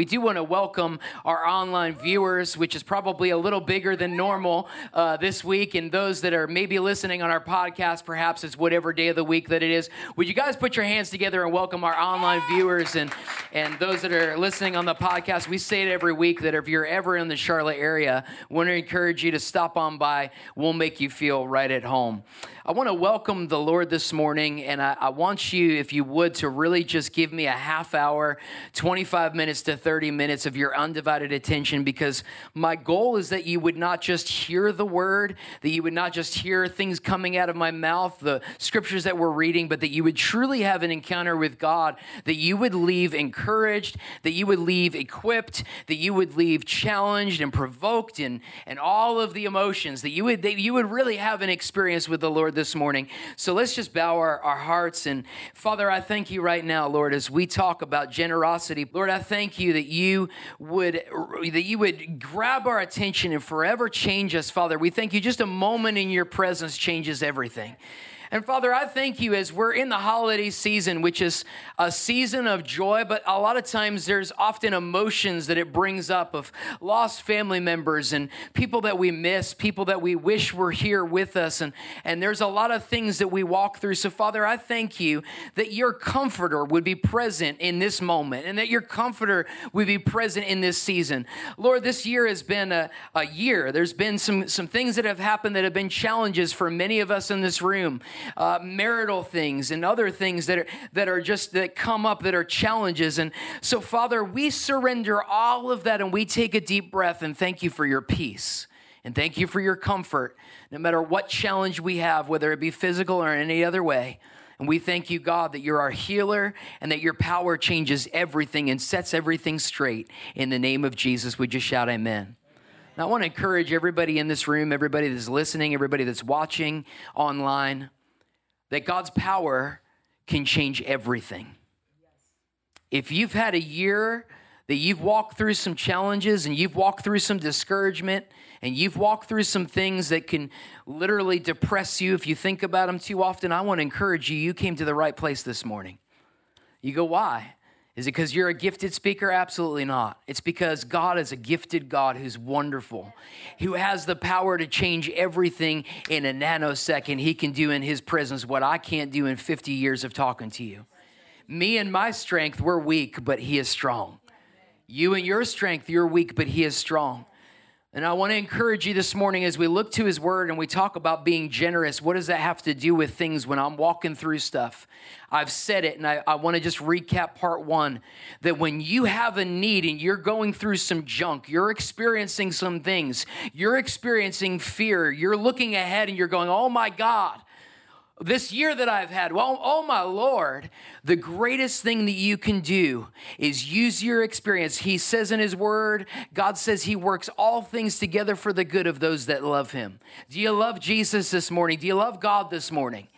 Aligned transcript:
We 0.00 0.06
do 0.06 0.22
want 0.22 0.36
to 0.36 0.42
welcome 0.42 0.98
our 1.26 1.46
online 1.46 1.94
viewers, 1.94 2.56
which 2.56 2.74
is 2.74 2.82
probably 2.82 3.28
a 3.28 3.36
little 3.36 3.60
bigger 3.60 3.96
than 3.96 4.16
normal 4.16 4.66
uh, 4.94 5.18
this 5.18 5.44
week, 5.44 5.74
and 5.74 5.92
those 5.92 6.22
that 6.22 6.32
are 6.32 6.46
maybe 6.46 6.78
listening 6.78 7.20
on 7.20 7.28
our 7.28 7.44
podcast, 7.44 8.06
perhaps 8.06 8.42
it's 8.42 8.56
whatever 8.56 8.94
day 8.94 9.08
of 9.08 9.16
the 9.16 9.24
week 9.24 9.50
that 9.50 9.62
it 9.62 9.70
is. 9.70 9.90
Would 10.16 10.26
you 10.26 10.32
guys 10.32 10.56
put 10.56 10.74
your 10.74 10.86
hands 10.86 11.10
together 11.10 11.44
and 11.44 11.52
welcome 11.52 11.84
our 11.84 11.94
online 11.94 12.40
viewers 12.48 12.96
and, 12.96 13.12
and 13.52 13.78
those 13.78 14.00
that 14.00 14.10
are 14.10 14.38
listening 14.38 14.74
on 14.74 14.86
the 14.86 14.94
podcast? 14.94 15.48
We 15.48 15.58
say 15.58 15.82
it 15.82 15.90
every 15.90 16.14
week 16.14 16.40
that 16.40 16.54
if 16.54 16.66
you're 16.66 16.86
ever 16.86 17.18
in 17.18 17.28
the 17.28 17.36
Charlotte 17.36 17.76
area, 17.76 18.24
we 18.48 18.56
want 18.56 18.68
to 18.70 18.74
encourage 18.74 19.22
you 19.22 19.32
to 19.32 19.38
stop 19.38 19.76
on 19.76 19.98
by. 19.98 20.30
We'll 20.56 20.72
make 20.72 21.00
you 21.00 21.10
feel 21.10 21.46
right 21.46 21.70
at 21.70 21.84
home. 21.84 22.24
I 22.64 22.72
want 22.72 22.88
to 22.88 22.94
welcome 22.94 23.48
the 23.48 23.58
Lord 23.58 23.90
this 23.90 24.12
morning, 24.12 24.62
and 24.62 24.80
I, 24.80 24.96
I, 25.00 25.08
want 25.08 25.52
you, 25.52 25.72
if 25.72 25.92
you 25.92 26.04
would, 26.04 26.34
to 26.36 26.48
really 26.48 26.84
just 26.84 27.12
give 27.12 27.32
me 27.32 27.46
a 27.46 27.52
half 27.52 27.94
hour, 27.94 28.38
25 28.74 29.34
minutes 29.34 29.62
to 29.62 29.76
30 29.76 29.89
minutes 29.98 30.46
of 30.46 30.56
your 30.56 30.76
undivided 30.76 31.32
attention 31.32 31.82
because 31.82 32.22
my 32.54 32.76
goal 32.76 33.16
is 33.16 33.30
that 33.30 33.46
you 33.46 33.58
would 33.58 33.76
not 33.76 34.00
just 34.00 34.28
hear 34.28 34.70
the 34.70 34.86
word, 34.86 35.36
that 35.62 35.70
you 35.70 35.82
would 35.82 35.92
not 35.92 36.12
just 36.12 36.34
hear 36.34 36.68
things 36.68 37.00
coming 37.00 37.36
out 37.36 37.48
of 37.48 37.56
my 37.56 37.72
mouth, 37.72 38.16
the 38.20 38.40
scriptures 38.58 39.04
that 39.04 39.18
we're 39.18 39.30
reading, 39.30 39.66
but 39.66 39.80
that 39.80 39.90
you 39.90 40.04
would 40.04 40.14
truly 40.14 40.60
have 40.60 40.84
an 40.84 40.92
encounter 40.92 41.36
with 41.36 41.58
God, 41.58 41.96
that 42.24 42.36
you 42.36 42.56
would 42.56 42.74
leave 42.74 43.14
encouraged, 43.14 43.96
that 44.22 44.32
you 44.32 44.46
would 44.46 44.60
leave 44.60 44.94
equipped, 44.94 45.64
that 45.88 45.96
you 45.96 46.14
would 46.14 46.36
leave 46.36 46.64
challenged 46.64 47.40
and 47.40 47.52
provoked 47.52 48.20
and, 48.20 48.40
and 48.66 48.78
all 48.78 49.20
of 49.20 49.34
the 49.34 49.46
emotions, 49.46 50.02
that 50.02 50.10
you 50.10 50.24
would, 50.24 50.42
that 50.42 50.58
you 50.58 50.74
would 50.74 50.90
really 50.90 51.16
have 51.16 51.42
an 51.42 51.50
experience 51.50 52.08
with 52.08 52.20
the 52.20 52.30
Lord 52.30 52.54
this 52.54 52.74
morning. 52.74 53.08
So 53.36 53.54
let's 53.54 53.74
just 53.74 53.92
bow 53.92 54.18
our, 54.18 54.40
our 54.42 54.58
hearts. 54.58 55.06
And 55.06 55.24
Father, 55.54 55.90
I 55.90 56.00
thank 56.00 56.30
you 56.30 56.42
right 56.42 56.64
now, 56.64 56.86
Lord, 56.86 57.14
as 57.14 57.30
we 57.30 57.46
talk 57.46 57.82
about 57.82 58.10
generosity. 58.10 58.86
Lord, 58.92 59.10
I 59.10 59.18
thank 59.18 59.58
you 59.58 59.69
that 59.72 59.86
you 59.86 60.28
would 60.58 61.02
that 61.52 61.62
you 61.62 61.78
would 61.78 62.20
grab 62.20 62.66
our 62.66 62.80
attention 62.80 63.32
and 63.32 63.42
forever 63.42 63.88
change 63.88 64.34
us, 64.34 64.50
Father. 64.50 64.78
We 64.78 64.90
thank 64.90 65.12
you 65.12 65.20
just 65.20 65.40
a 65.40 65.46
moment 65.46 65.98
in 65.98 66.10
your 66.10 66.24
presence 66.24 66.76
changes 66.76 67.22
everything. 67.22 67.76
And 68.32 68.44
Father, 68.46 68.72
I 68.72 68.86
thank 68.86 69.20
you 69.20 69.34
as 69.34 69.52
we're 69.52 69.72
in 69.72 69.88
the 69.88 69.96
holiday 69.96 70.50
season, 70.50 71.02
which 71.02 71.20
is 71.20 71.44
a 71.80 71.90
season 71.90 72.46
of 72.46 72.62
joy, 72.62 73.02
but 73.02 73.24
a 73.26 73.40
lot 73.40 73.56
of 73.56 73.64
times 73.64 74.04
there's 74.04 74.30
often 74.38 74.72
emotions 74.72 75.48
that 75.48 75.58
it 75.58 75.72
brings 75.72 76.10
up 76.10 76.32
of 76.32 76.52
lost 76.80 77.22
family 77.22 77.58
members 77.58 78.12
and 78.12 78.28
people 78.54 78.82
that 78.82 78.96
we 78.96 79.10
miss, 79.10 79.52
people 79.52 79.86
that 79.86 80.00
we 80.00 80.14
wish 80.14 80.54
were 80.54 80.70
here 80.70 81.04
with 81.04 81.36
us. 81.36 81.60
And, 81.60 81.72
and 82.04 82.22
there's 82.22 82.40
a 82.40 82.46
lot 82.46 82.70
of 82.70 82.84
things 82.84 83.18
that 83.18 83.32
we 83.32 83.42
walk 83.42 83.78
through. 83.78 83.96
So, 83.96 84.10
Father, 84.10 84.46
I 84.46 84.56
thank 84.56 85.00
you 85.00 85.24
that 85.56 85.72
your 85.72 85.92
comforter 85.92 86.64
would 86.64 86.84
be 86.84 86.94
present 86.94 87.58
in 87.58 87.80
this 87.80 88.00
moment 88.00 88.46
and 88.46 88.56
that 88.58 88.68
your 88.68 88.80
comforter 88.80 89.44
would 89.72 89.88
be 89.88 89.98
present 89.98 90.46
in 90.46 90.60
this 90.60 90.78
season. 90.78 91.26
Lord, 91.58 91.82
this 91.82 92.06
year 92.06 92.28
has 92.28 92.44
been 92.44 92.70
a, 92.70 92.90
a 93.12 93.26
year. 93.26 93.72
There's 93.72 93.92
been 93.92 94.18
some, 94.18 94.46
some 94.46 94.68
things 94.68 94.94
that 94.94 95.04
have 95.04 95.18
happened 95.18 95.56
that 95.56 95.64
have 95.64 95.74
been 95.74 95.88
challenges 95.88 96.52
for 96.52 96.70
many 96.70 97.00
of 97.00 97.10
us 97.10 97.32
in 97.32 97.40
this 97.40 97.60
room 97.60 98.00
uh, 98.36 98.58
marital 98.62 99.22
things 99.22 99.70
and 99.70 99.84
other 99.84 100.10
things 100.10 100.46
that 100.46 100.58
are, 100.58 100.66
that 100.92 101.08
are 101.08 101.20
just 101.20 101.52
that 101.52 101.74
come 101.74 102.06
up 102.06 102.22
that 102.22 102.34
are 102.34 102.44
challenges. 102.44 103.18
And 103.18 103.32
so, 103.60 103.80
Father, 103.80 104.22
we 104.24 104.50
surrender 104.50 105.22
all 105.22 105.70
of 105.70 105.84
that 105.84 106.00
and 106.00 106.12
we 106.12 106.24
take 106.24 106.54
a 106.54 106.60
deep 106.60 106.90
breath 106.90 107.22
and 107.22 107.36
thank 107.36 107.62
you 107.62 107.70
for 107.70 107.86
your 107.86 108.02
peace. 108.02 108.66
And 109.02 109.14
thank 109.14 109.38
you 109.38 109.46
for 109.46 109.60
your 109.60 109.76
comfort, 109.76 110.36
no 110.70 110.78
matter 110.78 111.00
what 111.00 111.28
challenge 111.28 111.80
we 111.80 111.98
have, 111.98 112.28
whether 112.28 112.52
it 112.52 112.60
be 112.60 112.70
physical 112.70 113.16
or 113.22 113.28
any 113.28 113.64
other 113.64 113.82
way. 113.82 114.20
And 114.58 114.68
we 114.68 114.78
thank 114.78 115.08
you, 115.08 115.18
God, 115.18 115.52
that 115.52 115.60
you're 115.60 115.80
our 115.80 115.90
healer 115.90 116.52
and 116.82 116.92
that 116.92 117.00
your 117.00 117.14
power 117.14 117.56
changes 117.56 118.06
everything 118.12 118.68
and 118.68 118.80
sets 118.80 119.14
everything 119.14 119.58
straight. 119.58 120.10
In 120.34 120.50
the 120.50 120.58
name 120.58 120.84
of 120.84 120.94
Jesus, 120.94 121.38
we 121.38 121.48
just 121.48 121.66
shout 121.66 121.88
amen. 121.88 122.36
Now, 122.98 123.04
I 123.04 123.10
want 123.10 123.22
to 123.22 123.26
encourage 123.26 123.72
everybody 123.72 124.18
in 124.18 124.28
this 124.28 124.46
room, 124.46 124.70
everybody 124.70 125.08
that's 125.08 125.30
listening, 125.30 125.72
everybody 125.72 126.04
that's 126.04 126.22
watching 126.22 126.84
online, 127.14 127.88
that 128.70 128.84
God's 128.84 129.10
power 129.10 129.80
can 130.26 130.44
change 130.44 130.80
everything. 130.82 131.54
If 132.90 133.12
you've 133.12 133.32
had 133.32 133.54
a 133.54 133.60
year 133.60 134.26
that 134.68 134.76
you've 134.76 135.00
walked 135.00 135.36
through 135.36 135.54
some 135.54 135.74
challenges 135.74 136.46
and 136.46 136.56
you've 136.56 136.76
walked 136.76 137.04
through 137.04 137.18
some 137.18 137.38
discouragement 137.38 138.26
and 138.62 138.76
you've 138.76 138.96
walked 138.96 139.28
through 139.28 139.42
some 139.42 139.66
things 139.66 140.10
that 140.10 140.26
can 140.26 140.50
literally 140.86 141.38
depress 141.38 142.00
you 142.00 142.14
if 142.14 142.26
you 142.26 142.34
think 142.34 142.62
about 142.62 142.86
them 142.86 142.98
too 142.98 143.22
often, 143.22 143.52
I 143.52 143.60
want 143.62 143.78
to 143.78 143.82
encourage 143.82 144.30
you, 144.30 144.36
you 144.36 144.54
came 144.54 144.76
to 144.76 144.84
the 144.84 144.94
right 144.94 145.16
place 145.16 145.42
this 145.42 145.64
morning. 145.64 145.98
You 146.82 146.92
go, 146.92 147.04
why? 147.04 147.54
Is 147.96 148.06
it 148.06 148.14
because 148.14 148.34
you're 148.34 148.48
a 148.48 148.54
gifted 148.54 148.94
speaker? 148.94 149.30
Absolutely 149.30 149.84
not. 149.84 150.20
It's 150.26 150.40
because 150.40 150.84
God 150.84 151.18
is 151.18 151.32
a 151.32 151.36
gifted 151.36 151.88
God 151.88 152.16
who's 152.16 152.38
wonderful, 152.38 153.12
who 153.58 153.74
has 153.74 154.06
the 154.06 154.14
power 154.14 154.56
to 154.56 154.66
change 154.66 155.10
everything 155.10 155.84
in 156.08 156.24
a 156.24 156.32
nanosecond. 156.32 157.18
He 157.18 157.34
can 157.34 157.50
do 157.50 157.70
in 157.70 157.82
His 157.82 158.00
presence 158.00 158.46
what 158.46 158.62
I 158.62 158.78
can't 158.78 159.10
do 159.10 159.26
in 159.26 159.36
50 159.36 159.72
years 159.72 160.04
of 160.04 160.14
talking 160.14 160.50
to 160.52 160.64
you. 160.64 160.86
Me 161.48 161.78
and 161.78 161.90
my 161.90 162.12
strength, 162.12 162.60
we're 162.60 162.78
weak, 162.78 163.24
but 163.24 163.40
He 163.40 163.58
is 163.58 163.68
strong. 163.68 164.20
You 164.86 165.14
and 165.14 165.26
your 165.26 165.44
strength, 165.44 165.90
you're 165.90 166.06
weak, 166.06 166.36
but 166.36 166.46
He 166.46 166.62
is 166.62 166.76
strong. 166.76 167.26
And 167.92 168.06
I 168.06 168.12
want 168.12 168.30
to 168.30 168.36
encourage 168.36 168.86
you 168.86 168.94
this 168.94 169.16
morning 169.16 169.42
as 169.42 169.58
we 169.58 169.66
look 169.66 169.90
to 169.92 170.04
his 170.04 170.20
word 170.20 170.48
and 170.48 170.56
we 170.56 170.68
talk 170.68 170.94
about 170.94 171.24
being 171.24 171.50
generous. 171.50 172.00
What 172.00 172.14
does 172.14 172.28
that 172.28 172.38
have 172.38 172.62
to 172.62 172.72
do 172.72 172.94
with 172.94 173.14
things 173.14 173.48
when 173.48 173.58
I'm 173.58 173.76
walking 173.76 174.14
through 174.14 174.38
stuff? 174.38 174.86
I've 175.28 175.50
said 175.50 175.84
it, 175.84 175.96
and 175.96 176.06
I, 176.06 176.22
I, 176.24 176.36
want 176.36 176.54
to 176.54 176.60
just 176.60 176.78
recap 176.78 177.34
part 177.34 177.62
one 177.62 178.00
that 178.42 178.58
when 178.58 178.80
you 178.80 179.06
have 179.06 179.38
a 179.38 179.44
need 179.44 179.84
and 179.84 180.00
you're 180.00 180.16
going 180.16 180.52
through 180.52 180.76
some 180.76 181.04
junk, 181.04 181.48
you're 181.48 181.72
experiencing 181.72 182.52
some 182.52 182.78
things, 182.78 183.26
you're 183.52 183.76
experiencing 183.76 184.60
fear, 184.60 185.10
you're 185.10 185.36
looking 185.36 185.74
ahead 185.74 186.08
and 186.08 186.16
you're 186.16 186.28
going, 186.28 186.48
oh 186.48 186.68
my 186.68 186.90
God, 186.90 187.40
this 188.20 188.52
year 188.52 188.74
that 188.74 188.88
I've 188.88 189.10
had, 189.10 189.32
well, 189.32 189.58
oh 189.62 189.82
my 189.82 190.02
Lord, 190.02 190.70
the 191.02 191.16
greatest 191.16 191.82
thing 191.82 192.04
that 192.04 192.12
you 192.12 192.36
can 192.36 192.60
do 192.60 193.08
is 193.38 193.72
use 193.72 194.04
your 194.04 194.22
experience. 194.22 194.78
He 194.78 194.98
says 194.98 195.32
in 195.32 195.40
His 195.40 195.56
Word, 195.56 196.06
God 196.34 196.58
says 196.58 196.82
He 196.82 196.96
works 196.96 197.30
all 197.38 197.62
things 197.62 197.98
together 197.98 198.36
for 198.36 198.52
the 198.52 198.64
good 198.64 198.86
of 198.86 199.00
those 199.00 199.26
that 199.26 199.42
love 199.42 199.72
Him. 199.72 200.00
Do 200.28 200.38
you 200.38 200.52
love 200.52 200.80
Jesus 200.80 201.30
this 201.30 201.50
morning? 201.50 201.78
Do 201.78 201.86
you 201.86 201.94
love 201.94 202.20
God 202.20 202.50
this 202.50 202.70
morning? 202.70 203.08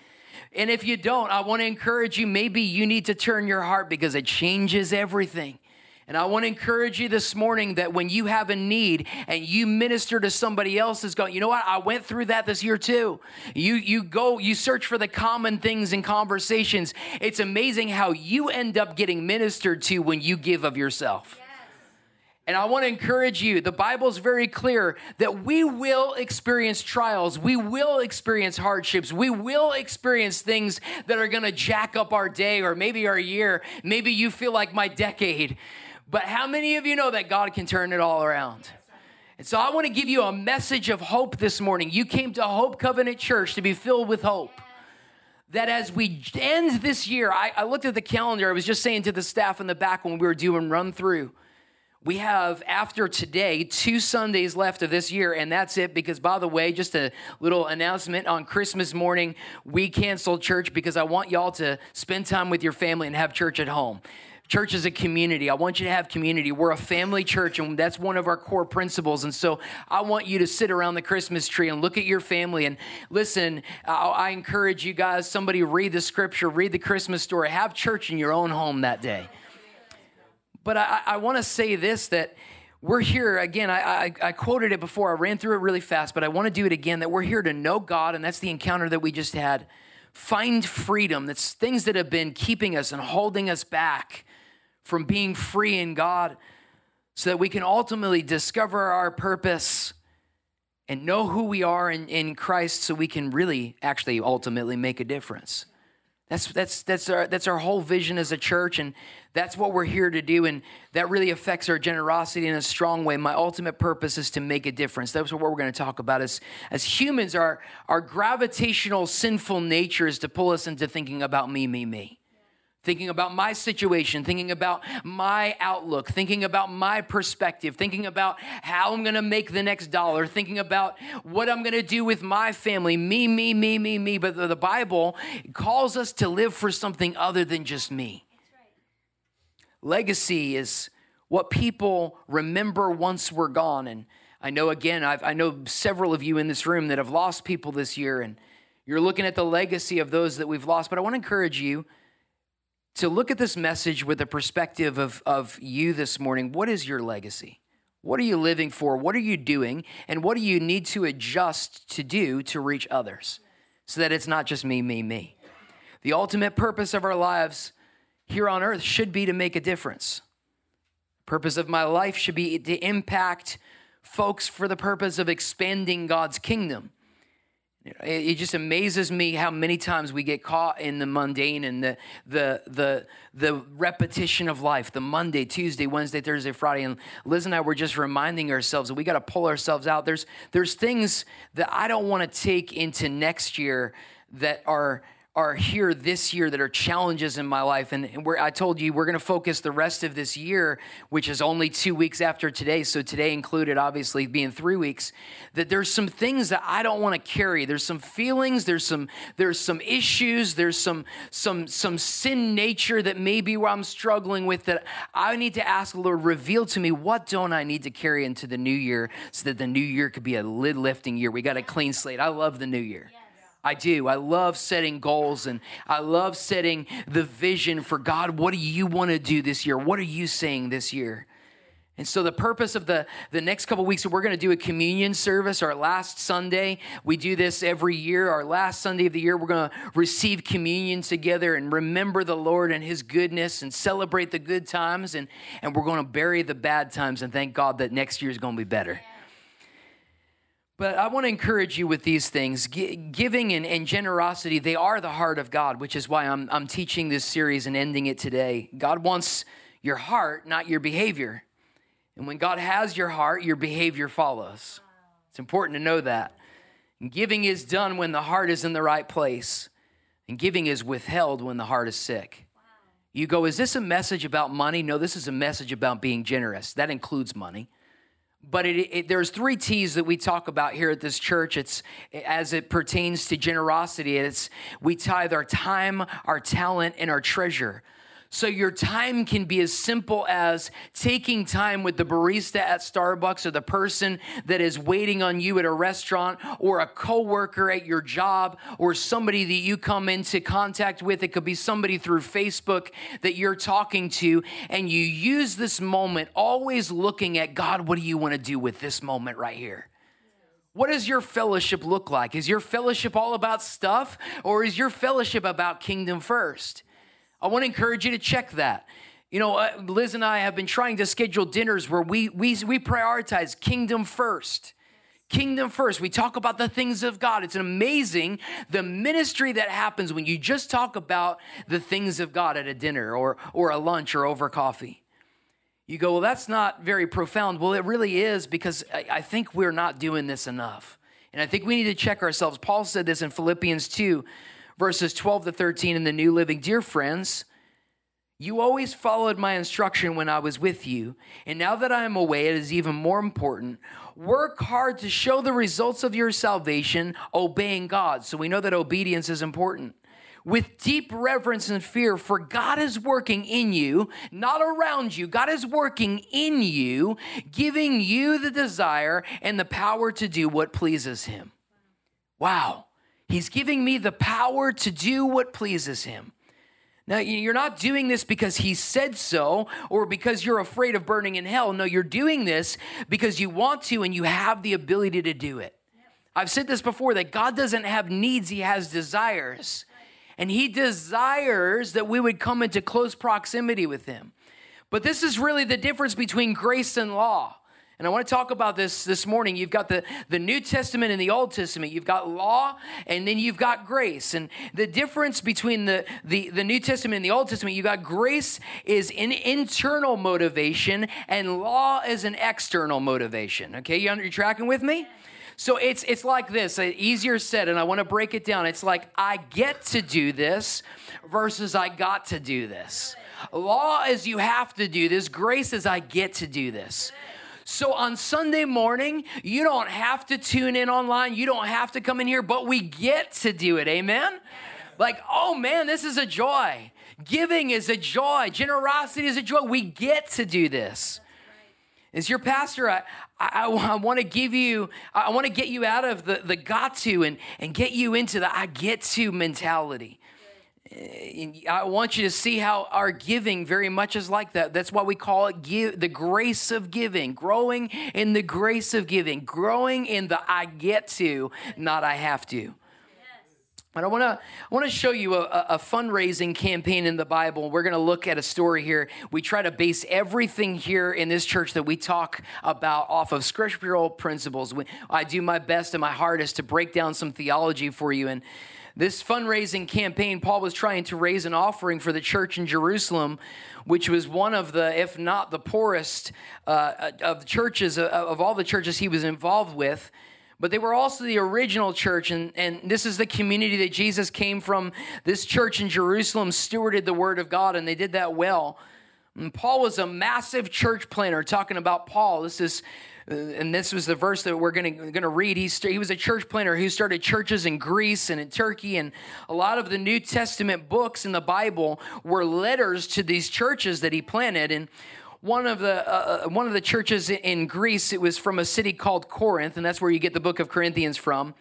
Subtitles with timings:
[0.54, 3.62] And if you don't, I want to encourage you maybe you need to turn your
[3.62, 5.58] heart because it changes everything.
[6.12, 9.42] And I want to encourage you this morning that when you have a need and
[9.42, 11.64] you minister to somebody else is going, you know what?
[11.66, 13.18] I went through that this year too.
[13.54, 16.92] You you go, you search for the common things in conversations.
[17.22, 21.40] It's amazing how you end up getting ministered to when you give of yourself.
[22.46, 23.62] And I want to encourage you.
[23.62, 27.38] The Bible is very clear that we will experience trials.
[27.38, 29.12] We will experience hardships.
[29.14, 33.18] We will experience things that are going to jack up our day or maybe our
[33.18, 33.62] year.
[33.82, 35.56] Maybe you feel like my decade.
[36.10, 38.68] But how many of you know that God can turn it all around?
[39.38, 41.90] And so I want to give you a message of hope this morning.
[41.90, 44.52] You came to Hope Covenant Church to be filled with hope.
[45.50, 48.48] That as we end this year, I, I, looked at the calendar.
[48.48, 50.92] I was just saying to the staff in the back when we were doing run
[50.92, 51.32] through.
[52.04, 55.92] We have, after today, two Sundays left of this year, and that's it.
[55.92, 59.34] Because, by the way, just a little announcement on Christmas morning,
[59.64, 63.32] we canceled church because I want y'all to spend time with your family and have
[63.32, 64.00] church at home
[64.52, 65.48] Church is a community.
[65.48, 66.52] I want you to have community.
[66.52, 69.24] We're a family church, and that's one of our core principles.
[69.24, 72.20] And so I want you to sit around the Christmas tree and look at your
[72.20, 72.76] family and
[73.08, 73.62] listen.
[73.86, 78.18] I encourage you guys, somebody read the scripture, read the Christmas story, have church in
[78.18, 79.26] your own home that day.
[80.64, 82.36] But I, I want to say this that
[82.82, 83.70] we're here again.
[83.70, 85.16] I, I, I, quoted it before.
[85.16, 87.00] I ran through it really fast, but I want to do it again.
[87.00, 89.66] That we're here to know God, and that's the encounter that we just had.
[90.12, 91.24] Find freedom.
[91.24, 94.26] That's things that have been keeping us and holding us back
[94.84, 96.36] from being free in God
[97.14, 99.92] so that we can ultimately discover our purpose
[100.88, 105.00] and know who we are in, in Christ so we can really actually ultimately make
[105.00, 105.66] a difference.
[106.28, 108.94] That's, that's, that's, our, that's our whole vision as a church, and
[109.34, 110.62] that's what we're here to do, and
[110.94, 113.18] that really affects our generosity in a strong way.
[113.18, 115.12] My ultimate purpose is to make a difference.
[115.12, 116.22] That's what we're going to talk about.
[116.22, 116.40] As,
[116.70, 121.66] as humans, our, our gravitational sinful nature is to pull us into thinking about me,
[121.66, 122.21] me, me
[122.84, 128.92] thinking about my situation, thinking about my outlook, thinking about my perspective, thinking about how
[128.92, 132.96] I'm gonna make the next dollar, thinking about what I'm gonna do with my family,
[132.96, 134.18] me, me, me, me, me.
[134.18, 135.16] But the Bible
[135.52, 138.24] calls us to live for something other than just me.
[139.80, 140.90] Legacy is
[141.28, 143.86] what people remember once we're gone.
[143.86, 144.06] And
[144.40, 147.44] I know, again, I've, I know several of you in this room that have lost
[147.44, 148.36] people this year, and
[148.86, 150.90] you're looking at the legacy of those that we've lost.
[150.90, 151.86] But I wanna encourage you
[152.94, 156.52] to look at this message with the perspective of, of you this morning.
[156.52, 157.60] What is your legacy?
[158.02, 158.96] What are you living for?
[158.96, 159.84] What are you doing?
[160.08, 163.40] And what do you need to adjust to do to reach others
[163.86, 165.36] so that it's not just me, me, me?
[166.02, 167.72] The ultimate purpose of our lives
[168.26, 170.20] here on earth should be to make a difference.
[171.26, 173.58] Purpose of my life should be to impact
[174.02, 176.90] folks for the purpose of expanding God's kingdom.
[177.84, 181.96] It just amazes me how many times we get caught in the mundane and the
[182.28, 184.92] the the the repetition of life.
[184.92, 188.94] The Monday, Tuesday, Wednesday, Thursday, Friday, and Liz and I were just reminding ourselves that
[188.94, 190.06] we got to pull ourselves out.
[190.06, 191.24] There's there's things
[191.54, 193.94] that I don't want to take into next year
[194.34, 195.02] that are
[195.34, 197.92] are here this year that are challenges in my life.
[197.92, 201.26] And where I told you we're going to focus the rest of this year, which
[201.26, 202.82] is only two weeks after today.
[202.84, 205.10] So today included, obviously, being three weeks.
[205.54, 207.64] That there's some things that I don't want to carry.
[207.64, 208.66] There's some feelings.
[208.66, 209.08] There's some
[209.38, 210.54] there's some issues.
[210.54, 214.84] There's some some some sin nature that maybe where I'm struggling with that
[215.14, 218.26] I need to ask the Lord reveal to me what don't I need to carry
[218.26, 221.30] into the new year so that the new year could be a lid lifting year.
[221.30, 222.20] We got a clean slate.
[222.20, 223.10] I love the new year.
[223.14, 223.21] Yeah.
[223.64, 224.08] I do.
[224.08, 228.38] I love setting goals and I love setting the vision for God.
[228.38, 229.78] What do you want to do this year?
[229.78, 231.26] What are you saying this year?
[231.98, 234.56] And so the purpose of the, the next couple weeks, we're going to do a
[234.56, 236.78] communion service, our last Sunday.
[237.04, 238.30] We do this every year.
[238.30, 242.36] Our last Sunday of the year, we're going to receive communion together and remember the
[242.36, 245.14] Lord and his goodness and celebrate the good times.
[245.14, 245.28] And,
[245.60, 248.38] and we're going to bury the bad times and thank God that next year is
[248.38, 249.00] going to be better.
[250.82, 252.66] But I want to encourage you with these things.
[252.66, 256.48] G- giving and, and, generosity, they are the heart of God, which is why I'm,
[256.50, 258.68] I'm teaching this series and ending it today.
[258.76, 259.44] God wants
[259.80, 261.44] your heart, not your behavior.
[262.16, 264.80] And when God has your heart, your behavior follows.
[265.30, 266.36] It's important to know that.
[267.00, 269.68] And giving is done when the heart is in the right place,
[270.28, 272.46] and giving is withheld when the heart is sick.
[273.12, 274.82] You go, is this a message about money?
[274.82, 276.72] No, this is a message about being generous.
[276.72, 277.68] That includes money
[278.48, 281.56] but it, it, there's three T's that we talk about here at this church.
[281.56, 281.82] It's
[282.24, 284.18] as it pertains to generosity.
[284.18, 287.82] It's we tithe our time, our talent, and our treasure.
[288.34, 293.44] So your time can be as simple as taking time with the barista at Starbucks
[293.44, 297.84] or the person that is waiting on you at a restaurant or a coworker at
[297.84, 301.22] your job or somebody that you come into contact with.
[301.22, 302.88] It could be somebody through Facebook
[303.20, 308.02] that you're talking to and you use this moment always looking at God, what do
[308.02, 309.90] you want to do with this moment right here?
[310.72, 312.34] What does your fellowship look like?
[312.34, 316.82] Is your fellowship all about stuff or is your fellowship about kingdom first?
[317.42, 318.86] I want to encourage you to check that.
[319.32, 322.56] You know, uh, Liz and I have been trying to schedule dinners where we, we,
[322.64, 324.74] we prioritize kingdom first.
[325.28, 326.00] Kingdom first.
[326.00, 327.42] We talk about the things of God.
[327.42, 328.38] It's amazing
[328.70, 332.74] the ministry that happens when you just talk about the things of God at a
[332.74, 335.02] dinner or, or a lunch or over coffee.
[335.86, 337.58] You go, well, that's not very profound.
[337.58, 340.98] Well, it really is because I, I think we're not doing this enough.
[341.32, 342.58] And I think we need to check ourselves.
[342.58, 344.24] Paul said this in Philippians 2
[344.82, 346.58] verses 12 to 13 in the New Living.
[346.58, 347.44] Dear friends,
[348.40, 351.14] you always followed my instruction when I was with you,
[351.46, 353.78] and now that I am away, it is even more important.
[354.16, 358.24] Work hard to show the results of your salvation, obeying God.
[358.24, 359.94] So we know that obedience is important.
[360.44, 365.26] with deep reverence and fear, for God is working in you, not around you.
[365.28, 367.16] God is working in you,
[367.50, 371.52] giving you the desire and the power to do what pleases Him.
[372.40, 372.86] Wow.
[373.32, 376.32] He's giving me the power to do what pleases Him.
[377.06, 381.36] Now, you're not doing this because he said so or because you're afraid of burning
[381.36, 381.72] in hell.
[381.72, 382.76] No, you're doing this
[383.08, 385.74] because you want to and you have the ability to do it.
[386.36, 389.86] I've said this before that God doesn't have needs, he has desires.
[390.36, 394.32] And he desires that we would come into close proximity with him.
[394.90, 397.56] But this is really the difference between grace and law.
[398.02, 399.54] And I want to talk about this this morning.
[399.54, 401.92] You've got the, the New Testament and the Old Testament.
[401.92, 404.34] You've got law and then you've got grace.
[404.34, 408.02] And the difference between the, the, the New Testament and the Old Testament, you've got
[408.02, 413.76] grace is an internal motivation and law is an external motivation.
[413.76, 415.06] Okay, you, you tracking with me?
[415.56, 418.66] So it's it's like this, uh, easier said, and I want to break it down.
[418.66, 420.82] It's like I get to do this
[421.30, 423.14] versus I got to do this.
[423.52, 425.28] Law is you have to do this.
[425.28, 427.12] Grace is I get to do this.
[427.72, 431.34] So on Sunday morning, you don't have to tune in online.
[431.34, 433.88] You don't have to come in here, but we get to do it.
[433.88, 434.40] Amen?
[434.98, 436.92] Like, oh man, this is a joy.
[437.24, 438.50] Giving is a joy.
[438.52, 439.62] Generosity is a joy.
[439.62, 441.20] We get to do this.
[442.12, 443.04] As your pastor, I,
[443.40, 446.56] I, I want to give you, I want to get you out of the, the
[446.56, 450.20] got to and, and get you into the I get to mentality.
[451.68, 454.72] I want you to see how our giving very much is like that.
[454.72, 459.06] That's why we call it give, the grace of giving, growing in the grace of
[459.06, 462.74] giving, growing in the I get to, not I have to.
[463.94, 467.26] But I want to I want to show you a, a, fundraising campaign in the
[467.26, 467.70] Bible.
[467.70, 469.10] We're going to look at a story here.
[469.30, 473.44] We try to base everything here in this church that we talk about off of
[473.44, 474.72] scriptural principles.
[474.72, 478.28] We, I do my best and my hardest to break down some theology for you.
[478.28, 478.40] And
[478.96, 483.38] this fundraising campaign, Paul was trying to raise an offering for the church in Jerusalem,
[483.84, 486.32] which was one of the, if not the poorest
[486.66, 490.10] uh, of churches, uh, of all the churches he was involved with.
[490.60, 494.30] But they were also the original church, and, and this is the community that Jesus
[494.30, 494.92] came from.
[495.24, 498.78] This church in Jerusalem stewarded the word of God, and they did that well.
[499.38, 502.42] And Paul was a massive church planner, talking about Paul.
[502.42, 502.82] This is
[503.28, 505.56] and this was the verse that we're going to read.
[505.56, 508.96] He, he was a church planner who started churches in Greece and in Turkey.
[508.96, 509.12] And
[509.48, 514.00] a lot of the New Testament books in the Bible were letters to these churches
[514.00, 514.72] that he planted.
[514.72, 514.88] And
[515.40, 518.64] one of the uh, uh one of the churches in Greece, it was from a
[518.64, 521.54] city called Corinth, and that's where you get the book of Corinthians from.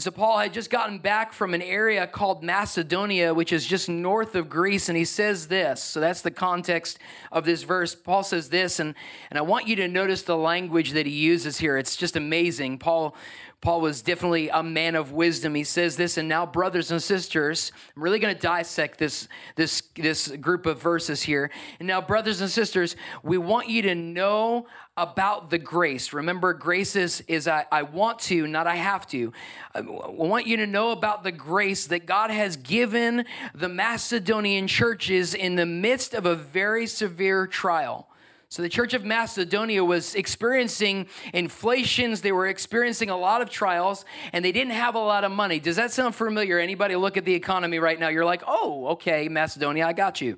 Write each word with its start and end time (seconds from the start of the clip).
And 0.00 0.04
so 0.04 0.12
Paul 0.12 0.38
had 0.38 0.54
just 0.54 0.70
gotten 0.70 0.98
back 0.98 1.30
from 1.30 1.52
an 1.52 1.60
area 1.60 2.06
called 2.06 2.42
Macedonia, 2.42 3.34
which 3.34 3.52
is 3.52 3.66
just 3.66 3.86
north 3.86 4.34
of 4.34 4.48
Greece, 4.48 4.88
and 4.88 4.96
he 4.96 5.04
says 5.04 5.48
this. 5.48 5.82
So 5.82 6.00
that's 6.00 6.22
the 6.22 6.30
context 6.30 6.98
of 7.30 7.44
this 7.44 7.64
verse. 7.64 7.94
Paul 7.94 8.22
says 8.22 8.48
this, 8.48 8.80
and, 8.80 8.94
and 9.28 9.38
I 9.38 9.42
want 9.42 9.68
you 9.68 9.76
to 9.76 9.88
notice 9.88 10.22
the 10.22 10.38
language 10.38 10.92
that 10.92 11.04
he 11.04 11.12
uses 11.12 11.58
here. 11.58 11.76
It's 11.76 11.96
just 11.96 12.16
amazing. 12.16 12.78
Paul 12.78 13.14
Paul 13.60 13.82
was 13.82 14.00
definitely 14.00 14.48
a 14.48 14.62
man 14.62 14.94
of 14.94 15.12
wisdom. 15.12 15.54
He 15.54 15.64
says 15.64 15.96
this, 15.96 16.16
and 16.16 16.26
now, 16.26 16.46
brothers 16.46 16.90
and 16.90 17.02
sisters, 17.02 17.72
I'm 17.94 18.02
really 18.02 18.18
going 18.18 18.34
to 18.34 18.40
dissect 18.40 18.98
this, 18.98 19.28
this, 19.54 19.82
this 19.96 20.28
group 20.28 20.64
of 20.64 20.80
verses 20.80 21.20
here. 21.22 21.50
And 21.78 21.86
now, 21.86 22.00
brothers 22.00 22.40
and 22.40 22.48
sisters, 22.48 22.96
we 23.22 23.36
want 23.36 23.68
you 23.68 23.82
to 23.82 23.94
know 23.94 24.66
about 24.96 25.50
the 25.50 25.58
grace. 25.58 26.12
Remember, 26.12 26.52
grace 26.52 26.96
is, 26.96 27.22
is 27.26 27.48
I, 27.48 27.64
I 27.72 27.82
want 27.82 28.18
to, 28.20 28.46
not 28.46 28.66
I 28.66 28.76
have 28.76 29.06
to. 29.08 29.32
I 29.74 29.80
want 29.80 30.46
you 30.46 30.58
to 30.58 30.66
know 30.66 30.90
about 30.90 31.24
the 31.24 31.32
grace 31.32 31.86
that 31.86 32.06
God 32.06 32.30
has 32.30 32.56
given 32.56 33.24
the 33.54 33.68
Macedonian 33.68 34.66
churches 34.66 35.34
in 35.34 35.56
the 35.56 35.66
midst 35.66 36.12
of 36.12 36.26
a 36.26 36.34
very 36.34 36.86
severe 36.86 37.46
trial. 37.46 38.08
So 38.50 38.62
the 38.62 38.68
church 38.68 38.94
of 38.94 39.04
Macedonia 39.04 39.84
was 39.84 40.16
experiencing 40.16 41.06
inflations, 41.32 42.20
they 42.20 42.32
were 42.32 42.48
experiencing 42.48 43.08
a 43.08 43.16
lot 43.16 43.42
of 43.42 43.48
trials, 43.48 44.04
and 44.32 44.44
they 44.44 44.50
didn't 44.50 44.72
have 44.72 44.96
a 44.96 44.98
lot 44.98 45.22
of 45.22 45.30
money. 45.30 45.60
Does 45.60 45.76
that 45.76 45.92
sound 45.92 46.16
familiar? 46.16 46.58
Anybody 46.58 46.96
look 46.96 47.16
at 47.16 47.24
the 47.24 47.32
economy 47.32 47.78
right 47.78 47.98
now? 47.98 48.08
You're 48.08 48.24
like, 48.24 48.42
oh, 48.48 48.88
okay, 48.88 49.28
Macedonia, 49.28 49.86
I 49.86 49.92
got 49.92 50.20
you. 50.20 50.36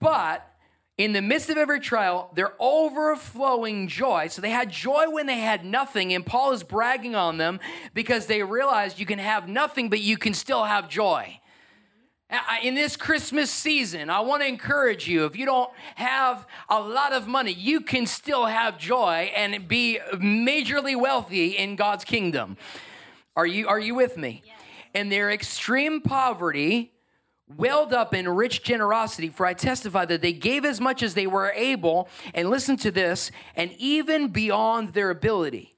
But 0.00 0.44
in 0.98 1.12
the 1.12 1.22
midst 1.22 1.50
of 1.50 1.56
every 1.56 1.80
trial, 1.80 2.30
they're 2.34 2.54
overflowing 2.60 3.88
joy. 3.88 4.28
So 4.28 4.42
they 4.42 4.50
had 4.50 4.70
joy 4.70 5.10
when 5.10 5.26
they 5.26 5.38
had 5.38 5.64
nothing, 5.64 6.12
and 6.12 6.24
Paul 6.24 6.52
is 6.52 6.62
bragging 6.62 7.14
on 7.14 7.38
them 7.38 7.60
because 7.94 8.26
they 8.26 8.42
realized 8.42 8.98
you 8.98 9.06
can 9.06 9.18
have 9.18 9.48
nothing, 9.48 9.88
but 9.88 10.00
you 10.00 10.16
can 10.16 10.34
still 10.34 10.64
have 10.64 10.88
joy 10.88 11.40
in 12.62 12.74
this 12.74 12.96
Christmas 12.96 13.50
season, 13.50 14.08
I 14.08 14.20
want 14.20 14.42
to 14.42 14.48
encourage 14.48 15.06
you 15.06 15.26
if 15.26 15.36
you 15.36 15.44
don't 15.44 15.70
have 15.96 16.46
a 16.68 16.80
lot 16.80 17.12
of 17.12 17.28
money, 17.28 17.52
you 17.52 17.80
can 17.80 18.06
still 18.06 18.46
have 18.46 18.78
joy 18.78 19.30
and 19.36 19.68
be 19.68 19.98
majorly 20.14 20.98
wealthy 20.98 21.50
in 21.50 21.76
God's 21.76 22.04
kingdom. 22.04 22.56
Are 23.36 23.46
you, 23.46 23.68
are 23.68 23.78
you 23.78 23.94
with 23.94 24.16
me? 24.16 24.42
And 24.94 25.10
their 25.10 25.30
extreme 25.30 26.00
poverty 26.00 26.91
welled 27.56 27.92
up 27.92 28.14
in 28.14 28.28
rich 28.28 28.62
generosity, 28.62 29.28
for 29.28 29.46
I 29.46 29.54
testify 29.54 30.04
that 30.06 30.22
they 30.22 30.32
gave 30.32 30.64
as 30.64 30.80
much 30.80 31.02
as 31.02 31.14
they 31.14 31.26
were 31.26 31.52
able, 31.54 32.08
and 32.34 32.50
listen 32.50 32.76
to 32.78 32.90
this, 32.90 33.30
and 33.56 33.72
even 33.78 34.28
beyond 34.28 34.94
their 34.94 35.10
ability. 35.10 35.72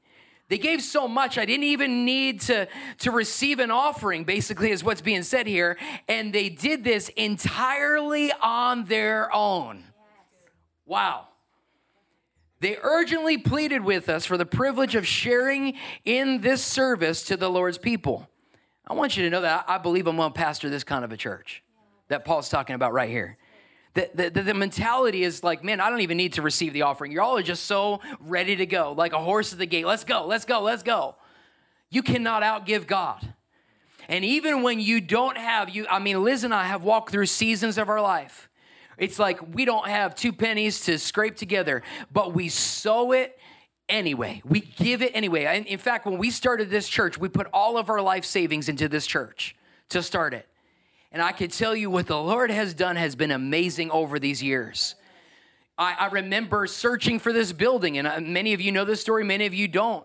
They 0.49 0.59
gave 0.59 0.83
so 0.83 1.09
much, 1.09 1.38
I 1.38 1.47
didn't 1.47 1.64
even 1.64 2.04
need 2.04 2.43
to, 2.43 2.69
to 2.99 3.11
receive 3.11 3.59
an 3.59 3.71
offering, 3.71 4.25
basically, 4.25 4.71
is 4.71 4.85
what's 4.85 5.00
being 5.00 5.23
said 5.23 5.47
here. 5.47 5.78
And 6.07 6.33
they 6.33 6.49
did 6.49 6.85
this 6.85 7.09
entirely 7.11 8.31
on 8.43 8.85
their 8.85 9.35
own. 9.35 9.85
Wow. 10.87 11.28
They 12.61 12.76
urgently 12.81 13.38
pleaded 13.38 13.85
with 13.85 14.09
us 14.09 14.26
for 14.26 14.37
the 14.37 14.47
privilege 14.47 14.95
of 14.95 15.07
sharing 15.07 15.75
in 16.04 16.40
this 16.40 16.62
service 16.62 17.25
to 17.25 17.37
the 17.37 17.50
Lord's 17.50 17.78
people. 17.78 18.28
I 18.87 18.93
want 18.93 19.16
you 19.16 19.25
to 19.25 19.31
know 19.31 19.40
that 19.40 19.64
I 19.66 19.78
believe 19.78 20.07
I'm 20.07 20.16
going 20.16 20.33
to 20.33 20.38
pastor 20.38 20.69
this 20.69 20.85
kind 20.85 21.04
of 21.04 21.11
a 21.11 21.16
church 21.16 21.63
that 22.08 22.25
Paul's 22.25 22.49
talking 22.49 22.75
about 22.75 22.92
right 22.92 23.08
here. 23.08 23.37
The, 23.94 24.11
the, 24.14 24.42
the, 24.42 24.54
mentality 24.54 25.23
is 25.23 25.44
like, 25.44 25.62
man, 25.62 25.80
I 25.80 25.88
don't 25.88 26.00
even 26.00 26.16
need 26.16 26.32
to 26.32 26.42
receive 26.42 26.73
the 26.73 26.82
offering. 26.82 27.12
Y'all 27.12 27.37
are 27.37 27.42
just 27.42 27.66
so 27.66 28.00
ready 28.18 28.56
to 28.56 28.66
go, 28.66 28.92
like 28.92 29.12
a 29.12 29.20
horse 29.20 29.52
at 29.52 29.61
the 29.61 29.66
gate. 29.66 29.87
Let's 29.87 30.02
go, 30.02 30.26
let's 30.26 30.44
go, 30.44 30.61
let's 30.61 30.82
go. 30.82 31.14
You 31.90 32.02
cannot 32.02 32.42
outgive 32.42 32.88
God. 32.88 33.34
And 34.08 34.25
even 34.25 34.62
when 34.62 34.80
you 34.80 35.00
don't 35.00 35.37
have, 35.37 35.70
you, 35.70 35.87
I 35.88 36.00
mean, 36.00 36.25
Liz 36.25 36.42
and 36.42 36.52
I 36.52 36.64
have 36.64 36.82
walked 36.82 37.12
through 37.12 37.26
seasons 37.26 37.78
of 37.78 37.88
our 37.88 38.02
life. 38.02 38.49
It's 38.99 39.18
like 39.18 39.54
we 39.54 39.64
don't 39.64 39.87
have 39.87 40.14
two 40.14 40.32
pennies 40.32 40.80
to 40.82 40.99
scrape 40.99 41.37
together, 41.37 41.82
but 42.12 42.34
we 42.34 42.49
sow 42.49 43.12
it 43.12 43.38
anyway. 43.88 44.42
We 44.44 44.61
give 44.61 45.02
it 45.02 45.12
anyway. 45.14 45.64
In 45.66 45.78
fact, 45.78 46.06
when 46.06 46.18
we 46.18 46.30
started 46.30 46.70
this 46.70 46.88
church, 46.88 47.18
we 47.18 47.28
put 47.28 47.46
all 47.52 47.76
of 47.76 47.90
our 47.90 48.00
life 48.00 48.25
savings 48.25 48.68
into 48.68 48.88
this 48.88 49.06
church 49.06 49.56
to 49.90 50.02
start 50.02 50.34
it. 50.34 50.49
And 51.14 51.23
I 51.23 51.30
can 51.30 51.49
tell 51.49 51.76
you 51.76 51.90
what 51.90 52.09
the 52.09 52.21
Lord 52.21 52.50
has 52.50 52.75
done 52.75 52.97
has 52.97 53.14
been 53.14 53.30
amazing 53.30 53.92
over 53.92 54.18
these 54.18 54.42
years. 54.42 54.97
I, 55.78 55.94
I 56.00 56.06
remember 56.06 56.66
searching 56.66 57.21
for 57.21 57.33
this 57.33 57.52
building, 57.52 57.99
and 57.99 58.09
uh, 58.09 58.21
many 58.21 58.52
of 58.52 58.61
you 58.61 58.73
know 58.73 58.85
this 58.85 59.00
story, 59.00 59.23
many 59.23 59.47
of 59.47 59.54
you 59.54 59.68
don't 59.68 60.04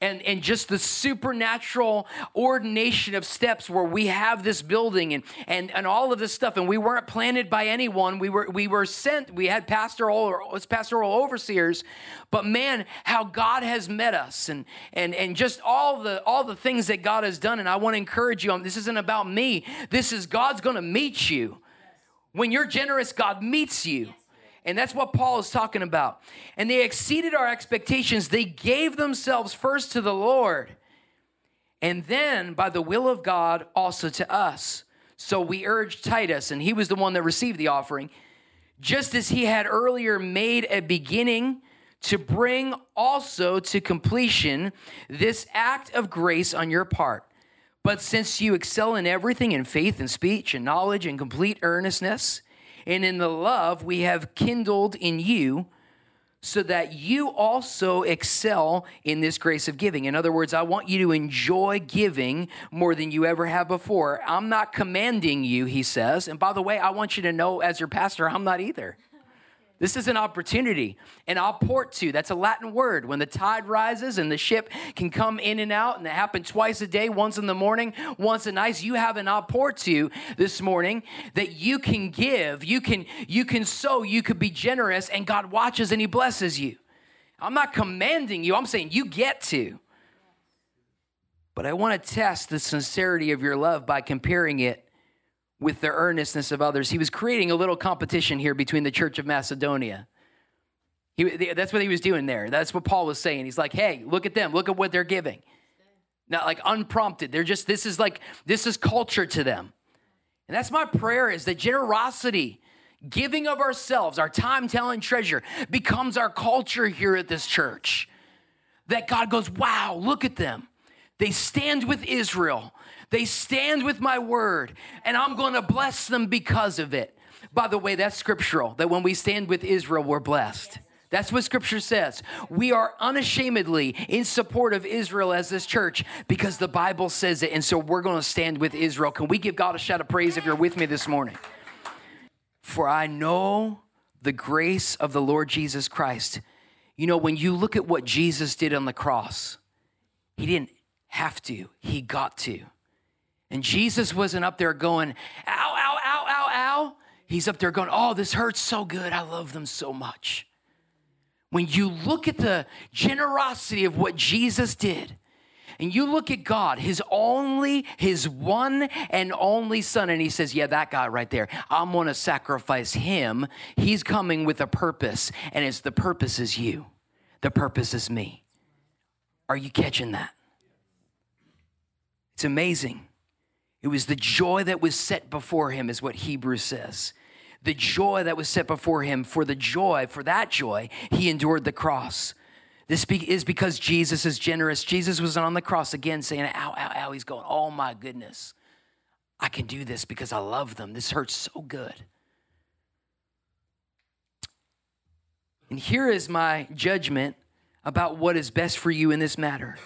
and, 0.00 0.22
and 0.22 0.42
just 0.42 0.68
the 0.68 0.78
supernatural 0.78 2.06
ordination 2.36 3.14
of 3.14 3.24
steps 3.24 3.68
where 3.68 3.84
we 3.84 4.06
have 4.06 4.42
this 4.44 4.62
building 4.62 5.12
and, 5.14 5.24
and, 5.46 5.70
and 5.72 5.86
all 5.86 6.12
of 6.12 6.18
this 6.18 6.32
stuff. 6.32 6.56
And 6.56 6.68
we 6.68 6.78
weren't 6.78 7.06
planted 7.06 7.50
by 7.50 7.66
anyone. 7.66 8.18
We 8.18 8.28
were, 8.28 8.48
we 8.50 8.68
were 8.68 8.86
sent, 8.86 9.34
we 9.34 9.46
had 9.46 9.66
pastoral, 9.66 10.58
pastoral 10.68 11.12
overseers. 11.12 11.82
But 12.30 12.46
man, 12.46 12.86
how 13.04 13.24
God 13.24 13.62
has 13.62 13.88
met 13.88 14.14
us 14.14 14.48
and, 14.48 14.64
and, 14.92 15.14
and 15.14 15.34
just 15.34 15.60
all 15.64 16.02
the, 16.02 16.22
all 16.24 16.44
the 16.44 16.56
things 16.56 16.86
that 16.86 17.02
God 17.02 17.24
has 17.24 17.38
done. 17.38 17.58
And 17.58 17.68
I 17.68 17.76
want 17.76 17.94
to 17.94 17.98
encourage 17.98 18.44
you, 18.44 18.56
this 18.62 18.76
isn't 18.76 18.96
about 18.96 19.28
me. 19.28 19.64
This 19.90 20.12
is 20.12 20.26
God's 20.26 20.60
going 20.60 20.76
to 20.76 20.82
meet 20.82 21.28
you. 21.28 21.58
When 22.32 22.52
you're 22.52 22.66
generous, 22.66 23.12
God 23.12 23.42
meets 23.42 23.84
you. 23.84 24.14
And 24.68 24.76
that's 24.76 24.94
what 24.94 25.14
Paul 25.14 25.38
is 25.38 25.48
talking 25.48 25.80
about. 25.80 26.20
And 26.58 26.70
they 26.70 26.84
exceeded 26.84 27.34
our 27.34 27.48
expectations. 27.48 28.28
They 28.28 28.44
gave 28.44 28.98
themselves 28.98 29.54
first 29.54 29.92
to 29.92 30.02
the 30.02 30.12
Lord, 30.12 30.76
and 31.80 32.04
then 32.04 32.52
by 32.52 32.68
the 32.68 32.82
will 32.82 33.08
of 33.08 33.22
God 33.22 33.66
also 33.74 34.10
to 34.10 34.30
us. 34.30 34.84
So 35.16 35.40
we 35.40 35.66
urged 35.66 36.04
Titus, 36.04 36.50
and 36.50 36.60
he 36.60 36.74
was 36.74 36.88
the 36.88 36.96
one 36.96 37.14
that 37.14 37.22
received 37.22 37.58
the 37.58 37.68
offering, 37.68 38.10
just 38.78 39.14
as 39.14 39.30
he 39.30 39.46
had 39.46 39.66
earlier 39.66 40.18
made 40.18 40.66
a 40.68 40.80
beginning 40.80 41.62
to 42.02 42.18
bring 42.18 42.74
also 42.94 43.60
to 43.60 43.80
completion 43.80 44.72
this 45.08 45.46
act 45.54 45.94
of 45.94 46.10
grace 46.10 46.52
on 46.52 46.70
your 46.70 46.84
part. 46.84 47.24
But 47.82 48.02
since 48.02 48.40
you 48.40 48.52
excel 48.52 48.96
in 48.96 49.06
everything 49.06 49.52
in 49.52 49.64
faith 49.64 49.98
and 49.98 50.10
speech 50.10 50.52
and 50.52 50.62
knowledge 50.62 51.06
and 51.06 51.18
complete 51.18 51.58
earnestness, 51.62 52.42
and 52.88 53.04
in 53.04 53.18
the 53.18 53.28
love 53.28 53.84
we 53.84 54.00
have 54.00 54.34
kindled 54.34 54.96
in 54.96 55.20
you, 55.20 55.66
so 56.40 56.62
that 56.62 56.92
you 56.92 57.30
also 57.30 58.02
excel 58.02 58.86
in 59.02 59.20
this 59.20 59.38
grace 59.38 59.66
of 59.66 59.76
giving. 59.76 60.04
In 60.04 60.14
other 60.14 60.30
words, 60.30 60.54
I 60.54 60.62
want 60.62 60.88
you 60.88 60.98
to 61.06 61.12
enjoy 61.12 61.80
giving 61.84 62.48
more 62.70 62.94
than 62.94 63.10
you 63.10 63.26
ever 63.26 63.46
have 63.46 63.66
before. 63.66 64.20
I'm 64.24 64.48
not 64.48 64.72
commanding 64.72 65.42
you, 65.42 65.64
he 65.64 65.82
says. 65.82 66.28
And 66.28 66.38
by 66.38 66.52
the 66.52 66.62
way, 66.62 66.78
I 66.78 66.90
want 66.90 67.16
you 67.16 67.24
to 67.24 67.32
know 67.32 67.60
as 67.60 67.80
your 67.80 67.88
pastor, 67.88 68.30
I'm 68.30 68.44
not 68.44 68.60
either. 68.60 68.96
This 69.78 69.96
is 69.96 70.08
an 70.08 70.16
opportunity, 70.16 70.96
and 71.28 71.38
I'll 71.38 71.52
port 71.52 71.92
to. 71.92 72.10
That's 72.10 72.30
a 72.30 72.34
Latin 72.34 72.72
word. 72.72 73.04
When 73.04 73.20
the 73.20 73.26
tide 73.26 73.68
rises 73.68 74.18
and 74.18 74.30
the 74.30 74.36
ship 74.36 74.70
can 74.96 75.08
come 75.08 75.38
in 75.38 75.60
and 75.60 75.70
out, 75.70 75.98
and 75.98 76.06
it 76.06 76.12
happens 76.12 76.48
twice 76.48 76.80
a 76.80 76.88
day, 76.88 77.08
once 77.08 77.38
in 77.38 77.46
the 77.46 77.54
morning, 77.54 77.92
once 78.18 78.48
at 78.48 78.54
night. 78.54 78.82
You 78.82 78.94
have 78.94 79.16
an 79.16 79.28
port 79.44 79.76
to 79.78 80.10
this 80.36 80.60
morning 80.60 81.04
that 81.34 81.52
you 81.52 81.78
can 81.78 82.10
give, 82.10 82.64
you 82.64 82.80
can 82.80 83.06
you 83.28 83.44
can 83.44 83.64
sow, 83.64 84.02
you 84.02 84.22
could 84.22 84.38
be 84.38 84.50
generous, 84.50 85.08
and 85.08 85.26
God 85.26 85.52
watches 85.52 85.92
and 85.92 86.00
He 86.00 86.06
blesses 86.06 86.58
you. 86.58 86.76
I'm 87.38 87.54
not 87.54 87.72
commanding 87.72 88.42
you. 88.42 88.56
I'm 88.56 88.66
saying 88.66 88.88
you 88.90 89.04
get 89.04 89.42
to. 89.42 89.78
But 91.54 91.66
I 91.66 91.72
want 91.72 92.02
to 92.02 92.14
test 92.14 92.48
the 92.48 92.58
sincerity 92.58 93.30
of 93.30 93.42
your 93.42 93.56
love 93.56 93.86
by 93.86 94.00
comparing 94.00 94.58
it 94.58 94.87
with 95.60 95.80
the 95.80 95.88
earnestness 95.88 96.52
of 96.52 96.62
others. 96.62 96.90
He 96.90 96.98
was 96.98 97.10
creating 97.10 97.50
a 97.50 97.54
little 97.54 97.76
competition 97.76 98.38
here 98.38 98.54
between 98.54 98.84
the 98.84 98.90
church 98.90 99.18
of 99.18 99.26
Macedonia. 99.26 100.06
He, 101.16 101.52
that's 101.52 101.72
what 101.72 101.82
he 101.82 101.88
was 101.88 102.00
doing 102.00 102.26
there. 102.26 102.48
That's 102.48 102.72
what 102.72 102.84
Paul 102.84 103.06
was 103.06 103.18
saying. 103.18 103.44
He's 103.44 103.58
like, 103.58 103.72
hey, 103.72 104.04
look 104.06 104.24
at 104.24 104.34
them. 104.34 104.52
Look 104.52 104.68
at 104.68 104.76
what 104.76 104.92
they're 104.92 105.02
giving. 105.02 105.42
Not 106.28 106.46
like 106.46 106.60
unprompted. 106.64 107.32
They're 107.32 107.42
just, 107.42 107.66
this 107.66 107.86
is 107.86 107.98
like, 107.98 108.20
this 108.46 108.66
is 108.66 108.76
culture 108.76 109.26
to 109.26 109.42
them. 109.42 109.72
And 110.46 110.56
that's 110.56 110.70
my 110.70 110.84
prayer 110.84 111.28
is 111.28 111.44
that 111.46 111.58
generosity, 111.58 112.60
giving 113.08 113.48
of 113.48 113.58
ourselves, 113.58 114.18
our 114.18 114.28
time, 114.28 114.68
talent, 114.68 115.02
treasure 115.02 115.42
becomes 115.70 116.16
our 116.16 116.30
culture 116.30 116.86
here 116.86 117.16
at 117.16 117.28
this 117.28 117.46
church. 117.46 118.08
That 118.86 119.08
God 119.08 119.28
goes, 119.28 119.50
wow, 119.50 119.96
look 120.00 120.24
at 120.24 120.36
them. 120.36 120.68
They 121.18 121.32
stand 121.32 121.84
with 121.84 122.04
Israel. 122.04 122.72
They 123.10 123.24
stand 123.24 123.84
with 123.84 124.00
my 124.00 124.18
word, 124.18 124.74
and 125.04 125.16
I'm 125.16 125.34
going 125.34 125.54
to 125.54 125.62
bless 125.62 126.08
them 126.08 126.26
because 126.26 126.78
of 126.78 126.92
it. 126.92 127.16
By 127.52 127.68
the 127.68 127.78
way, 127.78 127.94
that's 127.94 128.16
scriptural, 128.16 128.74
that 128.74 128.90
when 128.90 129.02
we 129.02 129.14
stand 129.14 129.48
with 129.48 129.64
Israel, 129.64 130.04
we're 130.04 130.20
blessed. 130.20 130.78
That's 131.10 131.32
what 131.32 131.42
scripture 131.42 131.80
says. 131.80 132.22
We 132.50 132.72
are 132.72 132.92
unashamedly 133.00 133.94
in 134.08 134.24
support 134.24 134.74
of 134.74 134.84
Israel 134.84 135.32
as 135.32 135.48
this 135.48 135.64
church 135.64 136.04
because 136.26 136.58
the 136.58 136.68
Bible 136.68 137.08
says 137.08 137.42
it. 137.42 137.50
And 137.52 137.64
so 137.64 137.78
we're 137.78 138.02
going 138.02 138.18
to 138.18 138.22
stand 138.22 138.58
with 138.58 138.74
Israel. 138.74 139.10
Can 139.10 139.26
we 139.28 139.38
give 139.38 139.56
God 139.56 139.74
a 139.74 139.78
shout 139.78 140.02
of 140.02 140.08
praise 140.08 140.36
if 140.36 140.44
you're 140.44 140.54
with 140.54 140.76
me 140.76 140.84
this 140.84 141.08
morning? 141.08 141.38
For 142.62 142.86
I 142.86 143.06
know 143.06 143.80
the 144.20 144.32
grace 144.32 144.96
of 144.96 145.14
the 145.14 145.22
Lord 145.22 145.48
Jesus 145.48 145.88
Christ. 145.88 146.42
You 146.96 147.06
know, 147.06 147.16
when 147.16 147.38
you 147.38 147.54
look 147.54 147.74
at 147.74 147.86
what 147.86 148.04
Jesus 148.04 148.54
did 148.54 148.74
on 148.74 148.84
the 148.84 148.92
cross, 148.92 149.56
he 150.36 150.44
didn't 150.44 150.70
have 151.06 151.40
to, 151.42 151.70
he 151.80 152.02
got 152.02 152.36
to. 152.38 152.60
And 153.50 153.62
Jesus 153.62 154.14
wasn't 154.14 154.44
up 154.44 154.58
there 154.58 154.74
going, 154.74 155.14
ow, 155.46 155.74
ow, 155.76 155.98
ow, 156.04 156.24
ow, 156.28 156.48
ow. 156.52 156.96
He's 157.26 157.48
up 157.48 157.58
there 157.58 157.70
going, 157.70 157.88
oh, 157.90 158.14
this 158.14 158.34
hurts 158.34 158.60
so 158.60 158.84
good. 158.84 159.12
I 159.12 159.22
love 159.22 159.52
them 159.52 159.66
so 159.66 159.92
much. 159.92 160.46
When 161.50 161.66
you 161.66 161.88
look 161.88 162.28
at 162.28 162.36
the 162.36 162.66
generosity 162.92 163.84
of 163.84 163.96
what 163.96 164.16
Jesus 164.16 164.74
did, 164.74 165.16
and 165.80 165.94
you 165.94 166.10
look 166.10 166.30
at 166.30 166.42
God, 166.44 166.78
his 166.78 167.02
only, 167.10 167.86
his 167.96 168.28
one 168.28 168.84
and 169.10 169.32
only 169.38 169.80
son, 169.80 170.10
and 170.10 170.20
he 170.20 170.28
says, 170.28 170.54
Yeah, 170.54 170.66
that 170.66 170.90
guy 170.90 171.06
right 171.08 171.30
there, 171.30 171.48
I'm 171.70 171.92
gonna 171.92 172.14
sacrifice 172.14 172.92
him. 172.94 173.46
He's 173.76 174.02
coming 174.02 174.44
with 174.44 174.60
a 174.60 174.66
purpose, 174.66 175.30
and 175.52 175.64
it's 175.64 175.80
the 175.80 175.92
purpose 175.92 176.38
is 176.38 176.58
you, 176.58 176.86
the 177.42 177.50
purpose 177.50 177.94
is 177.94 178.10
me. 178.10 178.44
Are 179.48 179.56
you 179.56 179.70
catching 179.70 180.12
that? 180.12 180.30
It's 182.34 182.44
amazing. 182.44 183.07
It 183.82 183.88
was 183.88 184.06
the 184.06 184.16
joy 184.16 184.64
that 184.64 184.82
was 184.82 184.94
set 184.94 185.30
before 185.30 185.70
him, 185.70 185.88
is 185.88 186.02
what 186.02 186.16
Hebrews 186.16 186.62
says. 186.62 187.12
The 187.62 187.74
joy 187.74 188.24
that 188.24 188.36
was 188.36 188.48
set 188.48 188.66
before 188.66 189.02
him, 189.02 189.24
for 189.24 189.44
the 189.44 189.54
joy, 189.54 190.06
for 190.08 190.22
that 190.24 190.50
joy, 190.50 190.88
he 191.10 191.28
endured 191.28 191.64
the 191.64 191.72
cross. 191.72 192.34
This 192.88 193.04
is 193.08 193.44
because 193.44 193.78
Jesus 193.78 194.24
is 194.24 194.38
generous. 194.38 194.82
Jesus 194.82 195.20
was 195.20 195.36
on 195.36 195.54
the 195.54 195.60
cross 195.60 195.92
again 195.92 196.22
saying, 196.22 196.50
ow, 196.54 196.74
ow, 196.76 196.92
ow. 196.96 197.12
He's 197.12 197.24
going, 197.24 197.44
oh 197.46 197.70
my 197.70 197.94
goodness. 197.94 198.54
I 199.38 199.48
can 199.48 199.66
do 199.66 199.84
this 199.84 200.04
because 200.04 200.32
I 200.32 200.38
love 200.38 200.74
them. 200.76 200.94
This 200.94 201.10
hurts 201.10 201.34
so 201.34 201.60
good. 201.60 201.94
And 205.70 205.78
here 205.78 206.08
is 206.08 206.28
my 206.28 206.66
judgment 206.74 207.36
about 207.84 208.16
what 208.16 208.36
is 208.36 208.50
best 208.50 208.78
for 208.78 208.90
you 208.90 209.10
in 209.10 209.20
this 209.20 209.36
matter. 209.38 209.76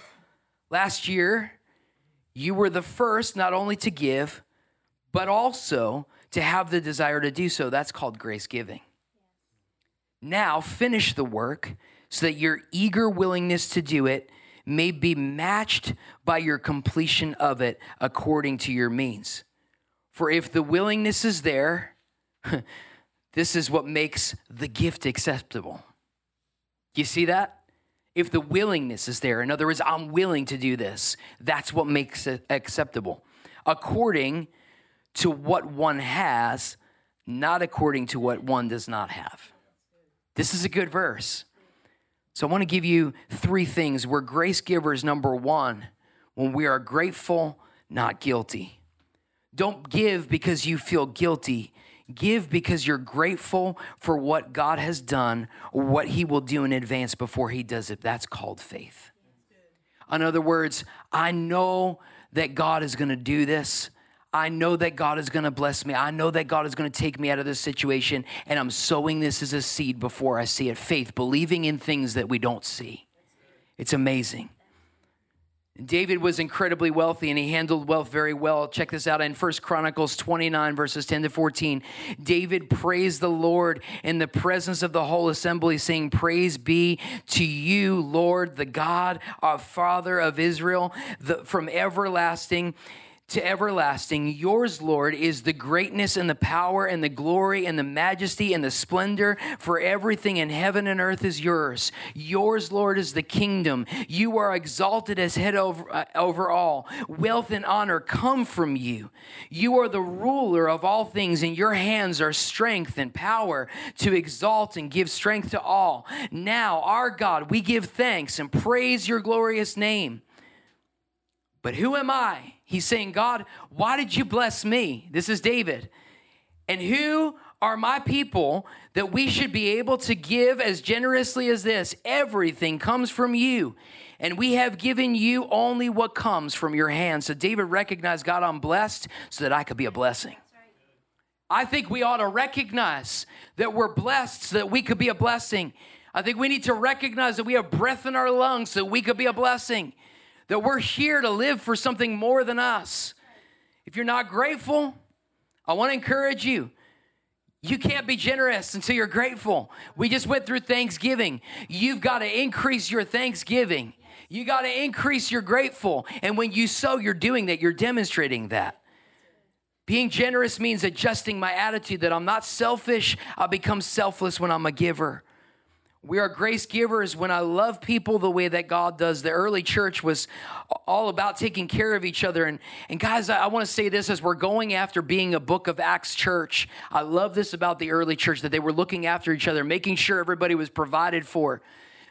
Last 0.71 1.09
year, 1.09 1.53
you 2.35 2.55
were 2.55 2.71
the 2.71 2.83
first 2.83 3.37
not 3.37 3.53
only 3.53 3.77
to 3.77 3.91
give, 3.91 4.43
but 5.13 5.29
also 5.29 6.07
to 6.31 6.41
have 6.41 6.71
the 6.71 6.81
desire 6.81 7.21
to 7.21 7.31
do 7.31 7.49
so. 7.49 7.71
That's 7.71 7.93
called 7.93 8.19
grace 8.19 8.47
giving. 8.47 8.81
Now 10.21 10.61
finish 10.61 11.15
the 11.15 11.25
work 11.25 11.75
so 12.09 12.27
that 12.27 12.35
your 12.35 12.61
eager 12.71 13.09
willingness 13.09 13.69
to 13.71 13.83
do 13.83 14.07
it 14.07 14.31
may 14.65 14.91
be 14.91 15.15
matched 15.15 15.95
by 16.25 16.39
your 16.39 16.59
completion 16.59 17.35
of 17.35 17.61
it 17.61 17.81
according 18.01 18.59
to 18.59 18.73
your 18.73 18.89
means. 18.89 19.45
For 20.13 20.31
if 20.31 20.53
the 20.53 20.63
willingness 20.63 21.25
is 21.25 21.43
there, 21.43 21.97
this 23.33 23.57
is 23.57 23.71
what 23.71 23.87
makes 23.87 24.37
the 24.49 24.69
gift 24.69 25.07
acceptable. 25.07 25.83
You 26.95 27.05
see 27.05 27.25
that? 27.25 27.62
If 28.15 28.31
the 28.31 28.41
willingness 28.41 29.09
is 29.09 29.21
there. 29.21 29.43
In 29.43 29.51
other 29.51 29.67
words, 29.67 29.81
I'm 29.85 30.09
willing 30.09 30.45
to 30.47 30.59
do 30.59 30.77
this. 30.77 31.17
That's 31.41 31.73
what 31.73 31.87
makes 31.87 32.27
it 32.27 32.45
acceptable. 32.51 33.25
According 33.65 34.49
to 35.15 35.31
what 35.31 35.67
one 35.67 35.99
has, 35.99 36.77
not 37.27 37.63
according 37.63 38.07
to 38.09 38.21
what 38.21 38.43
one 38.43 38.69
does 38.69 38.89
not 38.89 39.11
have. 39.11 39.53
This 40.35 40.55
is 40.55 40.65
a 40.65 40.69
good 40.69 40.91
verse. 40.91 41.45
So 42.35 42.47
I 42.47 42.51
want 42.51 42.63
to 42.63 42.67
give 42.67 42.85
you 42.85 43.13
three 43.31 43.67
things. 43.67 44.07
We're 44.07 44.23
grace 44.23 44.61
givers, 44.61 45.05
number 45.05 45.35
one, 45.35 45.87
when 46.35 46.53
we 46.53 46.67
are 46.67 46.79
grateful, 46.79 47.59
not 47.91 48.21
guilty. 48.21 48.81
Don't 49.55 49.89
give 49.91 50.29
because 50.29 50.65
you 50.65 50.79
feel 50.79 51.05
guilty. 51.05 51.73
Give 52.13 52.49
because 52.51 52.87
you're 52.87 52.99
grateful 52.99 53.79
for 53.99 54.17
what 54.17 54.53
God 54.53 54.79
has 54.79 55.01
done 55.01 55.49
what 55.73 56.09
He 56.09 56.25
will 56.25 56.41
do 56.41 56.65
in 56.65 56.73
advance 56.73 57.15
before 57.15 57.51
He 57.51 57.63
does 57.63 57.91
it. 57.91 58.01
That's 58.01 58.27
called 58.27 58.61
faith. 58.61 59.11
In 60.11 60.23
other 60.23 60.41
words, 60.41 60.85
I 61.11 61.33
know 61.33 62.01
that 62.33 62.55
God 62.55 62.83
is 62.83 62.97
going 62.97 63.09
to 63.09 63.17
do 63.17 63.47
this. 63.47 63.91
I 64.35 64.49
know 64.49 64.77
that 64.77 64.97
God 64.97 65.19
is 65.19 65.29
going 65.29 65.45
to 65.45 65.51
bless 65.51 65.85
me. 65.85 65.95
I 65.95 66.11
know 66.11 66.31
that 66.31 66.45
God 66.45 66.67
is 66.67 66.75
going 66.75 66.91
to 66.91 66.99
take 66.99 67.21
me 67.21 67.31
out 67.31 67.39
of 67.39 67.45
this 67.45 67.61
situation. 67.61 68.25
And 68.47 68.59
I'm 68.59 68.71
sowing 68.71 69.21
this 69.21 69.43
as 69.43 69.53
a 69.53 69.61
seed 69.61 70.01
before 70.01 70.39
I 70.39 70.45
see 70.45 70.71
it. 70.71 70.79
Faith, 70.79 71.15
believing 71.15 71.65
in 71.65 71.79
things 71.79 72.15
that 72.15 72.29
we 72.29 72.39
don't 72.39 72.65
see. 72.65 73.07
It's 73.77 73.93
amazing. 73.93 74.51
David 75.83 76.19
was 76.19 76.39
incredibly 76.39 76.91
wealthy 76.91 77.31
and 77.31 77.39
he 77.39 77.51
handled 77.51 77.89
wealth 77.89 78.13
very 78.13 78.35
well. 78.35 78.69
Check 78.69 78.91
this 78.91 79.07
out 79.07 79.23
in 79.23 79.33
First 79.33 79.63
Chronicles 79.63 80.17
29, 80.17 80.77
verses 80.77 81.07
10 81.07 81.23
to 81.23 81.31
14. 81.31 81.83
David 82.23 82.69
praised 82.69 83.23
the 83.23 83.31
Lord 83.31 83.83
in 84.05 84.19
the 84.19 84.29
presence 84.29 84.83
of 84.83 84.93
the 84.93 85.05
whole 85.05 85.31
assembly, 85.31 85.79
saying, 85.79 86.11
Praise 86.11 86.59
be 86.59 86.99
to 87.29 87.45
you, 87.45 88.01
Lord, 88.03 88.57
the 88.57 88.67
God, 88.67 89.21
our 89.41 89.59
Father 89.59 90.21
of 90.21 90.39
Israel, 90.39 90.93
the, 91.19 91.43
from 91.45 91.71
everlasting 91.71 92.75
to 93.33 93.47
everlasting. 93.47 94.29
Yours, 94.29 94.81
Lord, 94.83 95.15
is 95.15 95.43
the 95.43 95.53
greatness 95.53 96.17
and 96.17 96.29
the 96.29 96.35
power 96.35 96.87
and 96.87 97.03
the 97.03 97.09
glory 97.09 97.67
and 97.67 97.79
the 97.79 97.83
majesty 97.83 98.53
and 98.53 98.63
the 98.63 98.71
splendor, 98.71 99.39
for 99.59 99.81
everything 99.81 100.37
in 100.37 100.51
heaven 100.51 100.87
and 100.87 101.01
earth 101.01 101.25
is 101.25 101.41
yours. 101.41 101.93
Yours, 102.15 102.71
Lord, 102.71 102.99
is 102.99 103.15
the 103.15 103.23
kingdom. 103.23 103.87
You 104.09 104.39
are 104.39 104.55
exalted 104.55 105.19
as 105.19 105.37
head 105.37 105.55
over, 105.55 105.93
uh, 105.93 106.05
over 106.15 106.51
all. 106.51 106.87
Wealth 107.09 107.51
and 107.51 107.65
honor 107.65 108.01
come 108.01 108.45
from 108.45 108.77
you. 108.77 109.11
You 109.51 109.79
are 109.79 109.89
the 109.89 110.01
ruler 110.01 110.69
of 110.69 110.85
all 110.85 111.05
things. 111.05 111.43
and 111.43 111.57
your 111.57 111.75
hands 111.75 112.21
are 112.21 112.33
strength 112.33 112.99
and 112.99 113.13
power 113.13 113.69
to 113.99 114.15
exalt 114.15 114.77
and 114.77 114.91
give 114.91 115.11
strength 115.11 115.51
to 115.51 115.61
all. 115.61 116.07
Now, 116.31 116.81
our 116.83 117.11
God, 117.11 117.51
we 117.51 117.61
give 117.61 117.87
thanks 117.87 118.39
and 118.39 118.51
praise 118.53 119.09
your 119.09 119.21
glorious 119.21 119.77
name. 119.77 120.23
But 121.63 121.77
who 121.77 121.97
am 121.97 122.11
I? 122.11 122.55
He's 122.73 122.87
saying, 122.87 123.13
God, 123.13 123.45
why 123.69 123.99
did 123.99 124.17
you 124.17 124.25
bless 124.25 124.65
me? 124.65 125.07
This 125.11 125.29
is 125.29 125.43
David. 125.43 125.91
And 126.67 126.81
who 126.81 127.37
are 127.61 127.77
my 127.77 127.99
people 127.99 128.67
that 128.95 129.13
we 129.13 129.29
should 129.29 129.53
be 129.53 129.79
able 129.79 129.99
to 129.99 130.15
give 130.15 130.59
as 130.59 130.81
generously 130.81 131.51
as 131.51 131.65
this? 131.65 131.95
Everything 132.03 132.79
comes 132.79 133.11
from 133.11 133.35
you. 133.35 133.77
And 134.19 134.39
we 134.39 134.55
have 134.55 134.79
given 134.79 135.15
you 135.15 135.47
only 135.51 135.91
what 135.91 136.15
comes 136.15 136.55
from 136.55 136.75
your 136.75 136.89
hand. 136.89 137.25
So 137.25 137.35
David 137.35 137.65
recognized, 137.65 138.25
God, 138.25 138.43
I'm 138.43 138.59
blessed 138.59 139.07
so 139.29 139.45
that 139.45 139.53
I 139.53 139.65
could 139.65 139.77
be 139.77 139.85
a 139.85 139.91
blessing. 139.91 140.37
I 141.51 141.67
think 141.67 141.91
we 141.91 142.03
ought 142.03 142.17
to 142.17 142.27
recognize 142.27 143.27
that 143.57 143.75
we're 143.75 143.93
blessed 143.93 144.45
so 144.45 144.57
that 144.57 144.71
we 144.71 144.81
could 144.81 144.97
be 144.97 145.09
a 145.09 145.15
blessing. 145.15 145.75
I 146.15 146.23
think 146.23 146.39
we 146.39 146.49
need 146.49 146.63
to 146.63 146.73
recognize 146.73 147.37
that 147.37 147.45
we 147.45 147.53
have 147.53 147.71
breath 147.71 148.07
in 148.07 148.17
our 148.17 148.31
lungs 148.31 148.71
so 148.71 148.83
we 148.83 149.03
could 149.03 149.19
be 149.19 149.27
a 149.27 149.35
blessing 149.35 149.93
that 150.49 150.63
we're 150.63 150.79
here 150.79 151.21
to 151.21 151.31
live 151.31 151.61
for 151.61 151.77
something 151.77 152.17
more 152.17 152.45
than 152.45 152.59
us. 152.59 153.15
If 153.87 153.97
you're 153.97 154.05
not 154.05 154.29
grateful, 154.29 154.95
I 155.67 155.75
want 155.75 155.91
to 155.91 155.95
encourage 155.95 156.45
you. 156.45 156.71
You 157.63 157.79
can't 157.79 158.07
be 158.07 158.17
generous 158.17 158.75
until 158.75 158.97
you're 158.97 159.07
grateful. 159.07 159.71
We 159.97 160.09
just 160.09 160.27
went 160.27 160.47
through 160.47 160.61
Thanksgiving. 160.61 161.41
You've 161.69 162.01
got 162.01 162.19
to 162.19 162.41
increase 162.41 162.91
your 162.91 163.05
Thanksgiving. 163.05 163.95
You 164.29 164.45
got 164.45 164.63
to 164.63 164.83
increase 164.83 165.31
your 165.31 165.43
grateful. 165.43 166.07
And 166.23 166.37
when 166.37 166.53
you 166.53 166.67
sow, 166.67 166.97
you're 166.97 167.15
doing 167.15 167.47
that, 167.47 167.61
you're 167.61 167.73
demonstrating 167.73 168.49
that. 168.49 168.81
Being 169.87 170.11
generous 170.11 170.59
means 170.59 170.85
adjusting 170.85 171.39
my 171.39 171.53
attitude 171.53 172.01
that 172.01 172.13
I'm 172.13 172.25
not 172.25 172.45
selfish, 172.45 173.17
I 173.37 173.47
become 173.47 173.81
selfless 173.81 174.41
when 174.41 174.51
I'm 174.51 174.67
a 174.67 174.73
giver. 174.73 175.23
We 176.05 176.19
are 176.19 176.29
grace 176.29 176.67
givers 176.67 177.15
when 177.15 177.31
I 177.31 177.39
love 177.39 177.81
people 177.81 178.19
the 178.19 178.31
way 178.31 178.49
that 178.49 178.67
God 178.67 178.99
does. 178.99 179.23
The 179.23 179.31
early 179.31 179.63
church 179.63 180.03
was 180.03 180.27
all 180.85 181.09
about 181.09 181.37
taking 181.37 181.69
care 181.69 181.95
of 181.95 182.05
each 182.05 182.25
other. 182.25 182.45
And, 182.45 182.59
and 182.89 182.99
guys, 182.99 183.31
I, 183.31 183.45
I 183.45 183.47
want 183.47 183.65
to 183.65 183.73
say 183.73 183.89
this 183.89 184.11
as 184.11 184.21
we're 184.21 184.35
going 184.35 184.75
after 184.75 185.01
being 185.01 185.33
a 185.33 185.41
book 185.41 185.69
of 185.69 185.79
Acts 185.79 186.17
church. 186.17 186.69
I 186.91 187.03
love 187.03 187.37
this 187.37 187.55
about 187.55 187.79
the 187.79 187.93
early 187.93 188.17
church 188.17 188.41
that 188.41 188.51
they 188.51 188.59
were 188.59 188.73
looking 188.73 189.07
after 189.07 189.33
each 189.33 189.47
other, 189.47 189.63
making 189.63 189.95
sure 189.95 190.19
everybody 190.19 190.57
was 190.57 190.69
provided 190.69 191.25
for 191.25 191.63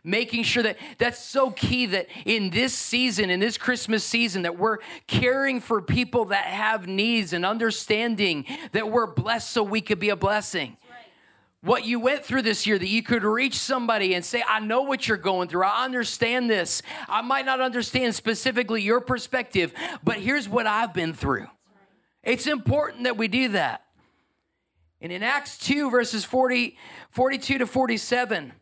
making 0.04 0.42
sure 0.42 0.64
that 0.64 0.78
that's 0.98 1.20
so 1.20 1.52
key 1.52 1.86
that 1.86 2.08
in 2.26 2.50
this 2.50 2.74
season 2.74 3.30
in 3.30 3.40
this 3.40 3.56
christmas 3.56 4.04
season 4.04 4.42
that 4.42 4.58
we're 4.58 4.80
caring 5.06 5.62
for 5.62 5.80
people 5.80 6.26
that 6.26 6.46
have 6.46 6.88
needs 6.88 7.34
and 7.34 7.46
understanding 7.46 8.44
that 8.72 8.90
we're 8.90 9.06
blessed 9.06 9.52
so 9.52 9.62
we 9.62 9.80
could 9.80 10.00
be 10.00 10.10
a 10.10 10.16
blessing 10.16 10.76
what 11.64 11.86
you 11.86 12.00
went 12.00 12.26
through 12.26 12.42
this 12.42 12.66
year, 12.66 12.80
that 12.80 12.88
you 12.88 13.04
could 13.04 13.24
reach 13.24 13.58
somebody 13.58 14.16
and 14.16 14.26
say, 14.26 14.44
I 14.48 14.60
know 14.60 14.82
what 14.82 15.08
you're 15.08 15.18
going 15.18 15.48
through. 15.48 15.64
I 15.64 15.86
understand 15.86 16.50
this. 16.50 16.82
I 17.08 17.22
might 17.22 17.46
not 17.46 17.62
understand 17.62 18.16
specifically 18.16 18.82
your 18.82 19.00
perspective, 19.00 19.74
but 20.04 20.18
here's 20.18 20.50
what 20.50 20.66
I've 20.66 20.94
been 20.94 21.14
through. 21.14 21.48
It's 22.24 22.48
important 22.48 23.04
that 23.04 23.18
we 23.18 23.28
do 23.28 23.50
that. 23.50 23.84
And 25.02 25.12
in 25.12 25.24
Acts 25.24 25.58
2, 25.60 25.90
verses 25.90 26.24
40, 26.24 26.78
42 27.10 27.60
to 27.60 27.68
47, 27.68 28.54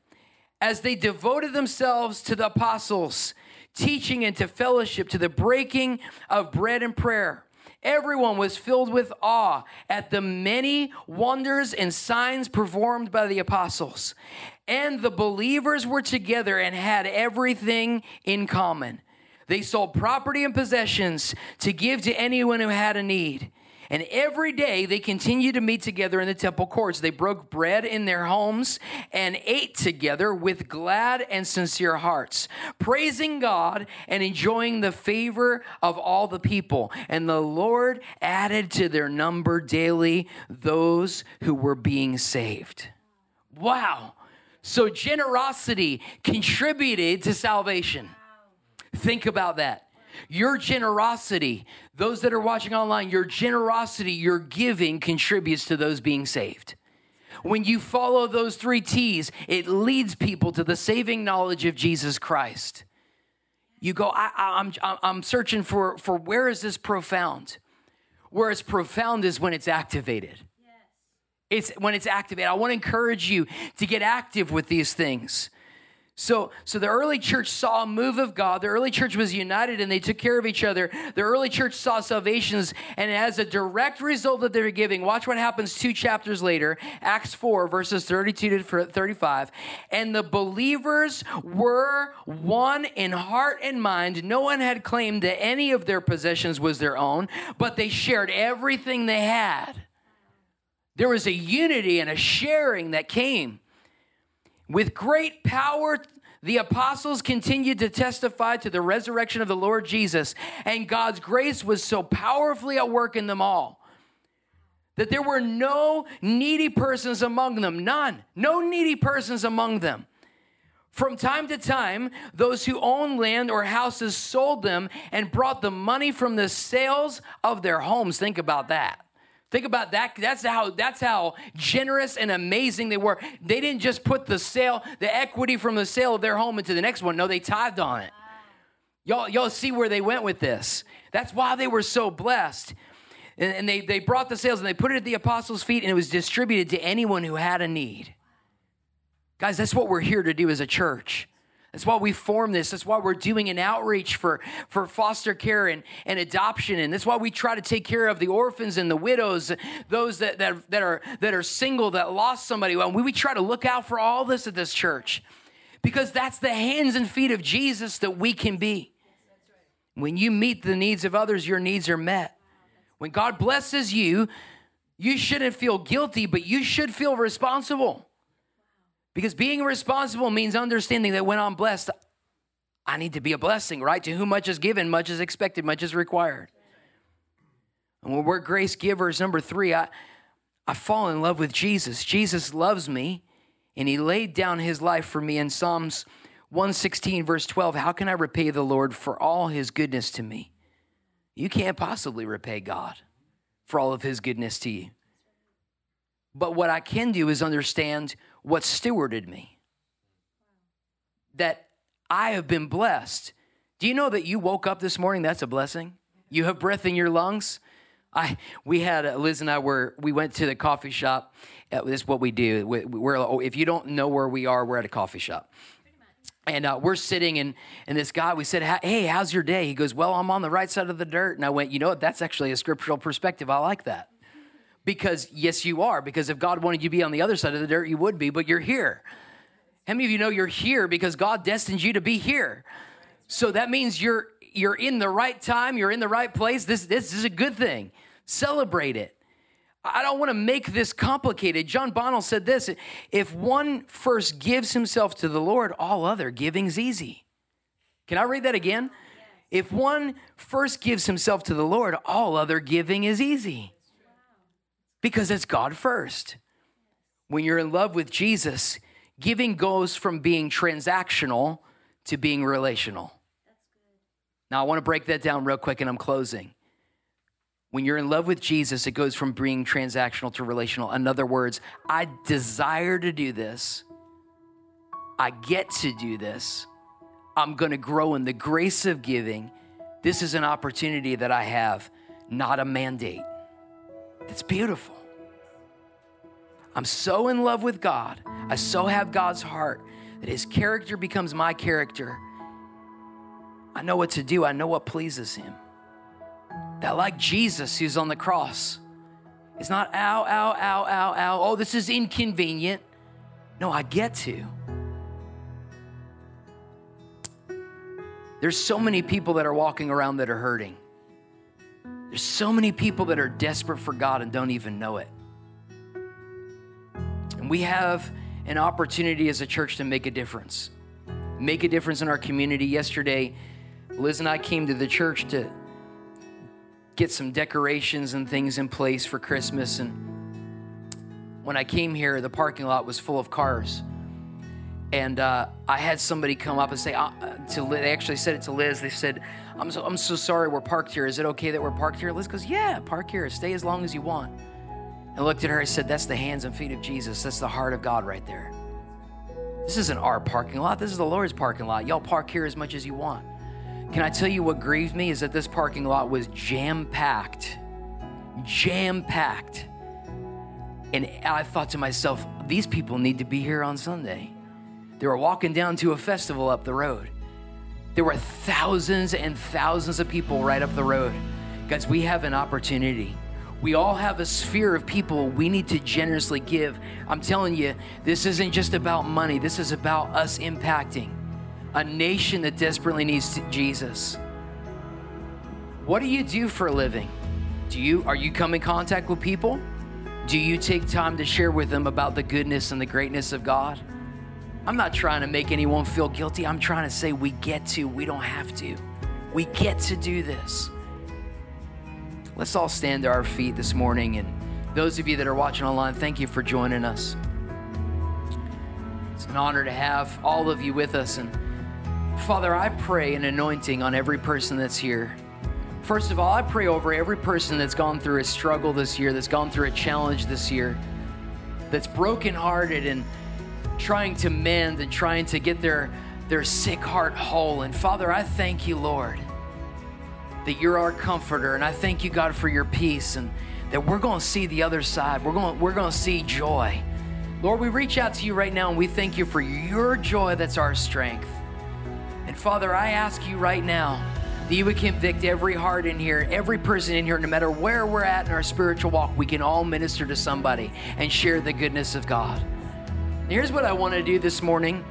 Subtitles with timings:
[0.61, 3.33] as they devoted themselves to the apostles,
[3.75, 7.45] teaching and to fellowship, to the breaking of bread and prayer,
[7.81, 14.15] Everyone was filled with awe at the many wonders and signs performed by the apostles.
[14.67, 19.01] And the believers were together and had everything in common.
[19.47, 23.51] They sold property and possessions to give to anyone who had a need.
[23.89, 26.99] And every day they continued to meet together in the temple courts.
[26.99, 28.79] They broke bread in their homes
[29.11, 32.47] and ate together with glad and sincere hearts,
[32.77, 36.91] praising God and enjoying the favor of all the people.
[37.07, 42.89] And the Lord added to their number daily those who were being saved.
[43.57, 44.13] Wow.
[44.61, 48.09] So generosity contributed to salvation.
[48.95, 49.88] Think about that.
[50.27, 56.25] Your generosity, those that are watching online, your generosity, your giving contributes to those being
[56.25, 56.75] saved.
[57.43, 62.19] When you follow those three T's, it leads people to the saving knowledge of Jesus
[62.19, 62.83] Christ.
[63.79, 67.57] You go, I, am I'm, I'm searching for, for where is this profound?
[68.29, 70.35] Where it's profound is when it's activated.
[71.49, 72.49] It's when it's activated.
[72.49, 75.49] I want to encourage you to get active with these things.
[76.19, 78.61] So, so the early church saw a move of God.
[78.61, 80.91] The early church was united and they took care of each other.
[81.15, 85.37] The early church saw salvations, and as a direct result of their giving, watch what
[85.37, 89.49] happens two chapters later, Acts 4, verses 32 to 35.
[89.91, 94.21] And the believers were one in heart and mind.
[94.25, 98.29] No one had claimed that any of their possessions was their own, but they shared
[98.29, 99.83] everything they had.
[100.97, 103.61] There was a unity and a sharing that came.
[104.69, 105.97] With great power,
[106.43, 111.63] the apostles continued to testify to the resurrection of the Lord Jesus, and God's grace
[111.63, 113.79] was so powerfully at work in them all
[114.95, 117.83] that there were no needy persons among them.
[117.85, 118.23] None.
[118.35, 120.05] No needy persons among them.
[120.91, 125.71] From time to time, those who owned land or houses sold them and brought the
[125.71, 128.19] money from the sales of their homes.
[128.19, 128.99] Think about that.
[129.51, 130.13] Think about that.
[130.15, 133.17] That's how that's how generous and amazing they were.
[133.43, 136.75] They didn't just put the sale, the equity from the sale of their home into
[136.75, 137.17] the next one.
[137.17, 138.11] No, they tithed on it.
[139.05, 140.83] Y'all, y'all see where they went with this.
[141.11, 142.75] That's why they were so blessed.
[143.39, 145.81] And, and they, they brought the sales and they put it at the apostles' feet,
[145.81, 148.13] and it was distributed to anyone who had a need.
[149.39, 151.27] Guys, that's what we're here to do as a church.
[151.71, 152.71] That's why we form this.
[152.71, 156.79] That's why we're doing an outreach for, for foster care and, and adoption.
[156.79, 159.51] And that's why we try to take care of the orphans and the widows,
[159.87, 162.75] those that, that, that, are, that are single, that lost somebody.
[162.75, 165.23] Well, we, we try to look out for all this at this church
[165.83, 168.91] because that's the hands and feet of Jesus that we can be.
[169.93, 172.37] When you meet the needs of others, your needs are met.
[172.97, 174.27] When God blesses you,
[174.97, 178.08] you shouldn't feel guilty, but you should feel responsible.
[179.13, 181.89] Because being responsible means understanding that when I'm blessed,
[182.85, 184.03] I need to be a blessing, right?
[184.03, 186.49] To whom much is given, much is expected, much is required.
[188.03, 189.89] And when we're grace givers, number three, I,
[190.67, 192.03] I fall in love with Jesus.
[192.03, 193.23] Jesus loves me,
[193.75, 196.05] and he laid down his life for me in Psalms
[196.49, 197.75] 116, verse 12.
[197.75, 200.51] How can I repay the Lord for all his goodness to me?
[201.35, 202.95] You can't possibly repay God
[203.65, 204.89] for all of his goodness to you.
[206.33, 209.59] But what I can do is understand what stewarded me.
[211.35, 211.67] That
[212.09, 213.33] I have been blessed.
[213.79, 215.21] Do you know that you woke up this morning?
[215.21, 215.97] That's a blessing.
[216.29, 217.59] You have breath in your lungs.
[218.13, 221.33] I we had uh, Liz and I were we went to the coffee shop.
[221.71, 222.65] Uh, this is what we do.
[222.65, 225.53] We, we're oh, if you don't know where we are, we're at a coffee shop.
[226.47, 227.53] And uh, we're sitting, and,
[227.85, 229.67] and this guy, we said, Hey, how's your day?
[229.67, 231.37] He goes, Well, I'm on the right side of the dirt.
[231.37, 231.99] And I went, You know what?
[231.99, 233.49] That's actually a scriptural perspective.
[233.49, 234.09] I like that.
[234.89, 236.01] Because, yes, you are.
[236.01, 237.95] Because if God wanted you to be on the other side of the dirt, you
[237.97, 239.03] would be, but you're here.
[239.85, 242.63] How many of you know you're here because God destined you to be here?
[243.27, 246.65] So that means you're you're in the right time, you're in the right place.
[246.65, 247.91] This this is a good thing.
[248.25, 249.15] Celebrate it.
[249.83, 251.67] I don't want to make this complicated.
[251.67, 252.71] John Bonnell said this
[253.11, 257.25] if one first gives himself to the Lord, all other giving's easy.
[258.07, 258.89] Can I read that again?
[259.51, 263.75] If one first gives himself to the Lord, all other giving is easy
[265.01, 266.37] because it's God first.
[267.27, 268.79] When you're in love with Jesus,
[269.19, 271.59] giving goes from being transactional
[272.05, 273.13] to being relational.
[274.49, 276.53] Now, I want to break that down real quick and I'm closing.
[277.71, 280.91] When you're in love with Jesus, it goes from being transactional to relational.
[280.91, 283.83] In other words, I desire to do this.
[285.19, 286.65] I get to do this.
[287.37, 289.51] I'm going to grow in the grace of giving.
[290.01, 291.91] This is an opportunity that I have,
[292.29, 293.21] not a mandate.
[294.29, 294.95] It's beautiful.
[296.75, 298.21] I'm so in love with God.
[298.47, 299.81] I so have God's heart
[300.21, 302.17] that his character becomes my character.
[303.75, 305.53] I know what to do, I know what pleases him.
[306.81, 308.79] That, like Jesus who's on the cross,
[309.59, 311.41] it's not ow, ow, ow, ow, ow.
[311.41, 312.81] Oh, this is inconvenient.
[313.59, 314.45] No, I get to.
[318.39, 320.77] There's so many people that are walking around that are hurting.
[322.09, 325.07] There's so many people that are desperate for God and don't even know it.
[327.37, 328.11] And we have
[328.47, 330.71] an opportunity as a church to make a difference.
[331.39, 332.65] Make a difference in our community.
[332.65, 333.35] Yesterday,
[333.91, 335.49] Liz and I came to the church to
[336.95, 339.79] get some decorations and things in place for Christmas.
[339.79, 339.93] And
[341.43, 343.83] when I came here, the parking lot was full of cars.
[344.91, 347.11] And uh, I had somebody come up and say, uh,
[347.51, 348.81] to Liz, they actually said it to Liz.
[348.81, 349.21] They said,
[349.57, 351.05] I'm so, I'm so sorry we're parked here.
[351.05, 352.11] Is it okay that we're parked here?
[352.11, 353.29] Liz goes, Yeah, park here.
[353.29, 354.33] Stay as long as you want.
[355.15, 355.59] I looked at her.
[355.59, 357.21] I said, That's the hands and feet of Jesus.
[357.21, 358.51] That's the heart of God right there.
[359.65, 360.79] This isn't our parking lot.
[360.79, 361.85] This is the Lord's parking lot.
[361.85, 363.23] Y'all park here as much as you want.
[363.91, 367.59] Can I tell you what grieved me is that this parking lot was jam packed.
[368.43, 369.67] Jam packed.
[370.93, 374.31] And I thought to myself, these people need to be here on Sunday.
[374.99, 377.09] They were walking down to a festival up the road.
[377.95, 381.13] There were thousands and thousands of people right up the road.
[381.67, 383.15] Guys, we have an opportunity.
[383.61, 386.77] We all have a sphere of people we need to generously give.
[387.07, 391.09] I'm telling you, this isn't just about money, this is about us impacting
[391.73, 394.17] a nation that desperately needs Jesus.
[395.85, 397.09] What do you do for a living?
[397.69, 399.59] Do you are you come in contact with people?
[400.27, 403.43] Do you take time to share with them about the goodness and the greatness of
[403.43, 403.79] God?
[404.69, 406.45] I'm not trying to make anyone feel guilty.
[406.45, 408.77] I'm trying to say we get to, we don't have to.
[409.33, 410.69] We get to do this.
[412.35, 414.17] Let's all stand to our feet this morning.
[414.17, 414.31] And
[414.75, 417.15] those of you that are watching online, thank you for joining us.
[419.15, 421.17] It's an honor to have all of you with us.
[421.17, 421.35] And
[422.27, 425.15] Father, I pray an anointing on every person that's here.
[425.81, 429.13] First of all, I pray over every person that's gone through a struggle this year,
[429.13, 430.77] that's gone through a challenge this year,
[431.71, 433.03] that's brokenhearted and
[433.79, 435.89] trying to mend and trying to get their,
[436.27, 437.63] their sick heart whole.
[437.63, 439.19] And Father, I thank you, Lord,
[440.45, 441.55] that you're our comforter.
[441.55, 443.31] And I thank you, God, for your peace and
[443.71, 445.23] that we're going to see the other side.
[445.23, 446.81] We're going, we're going to see joy.
[447.41, 450.35] Lord, we reach out to you right now and we thank you for your joy
[450.35, 451.27] that's our strength.
[452.27, 454.03] And Father, I ask you right now
[454.47, 457.85] that you would convict every heart in here, every person in here, no matter where
[457.85, 461.53] we're at in our spiritual walk, we can all minister to somebody and share the
[461.53, 462.43] goodness of God.
[463.29, 464.83] Here's what I want to do this morning.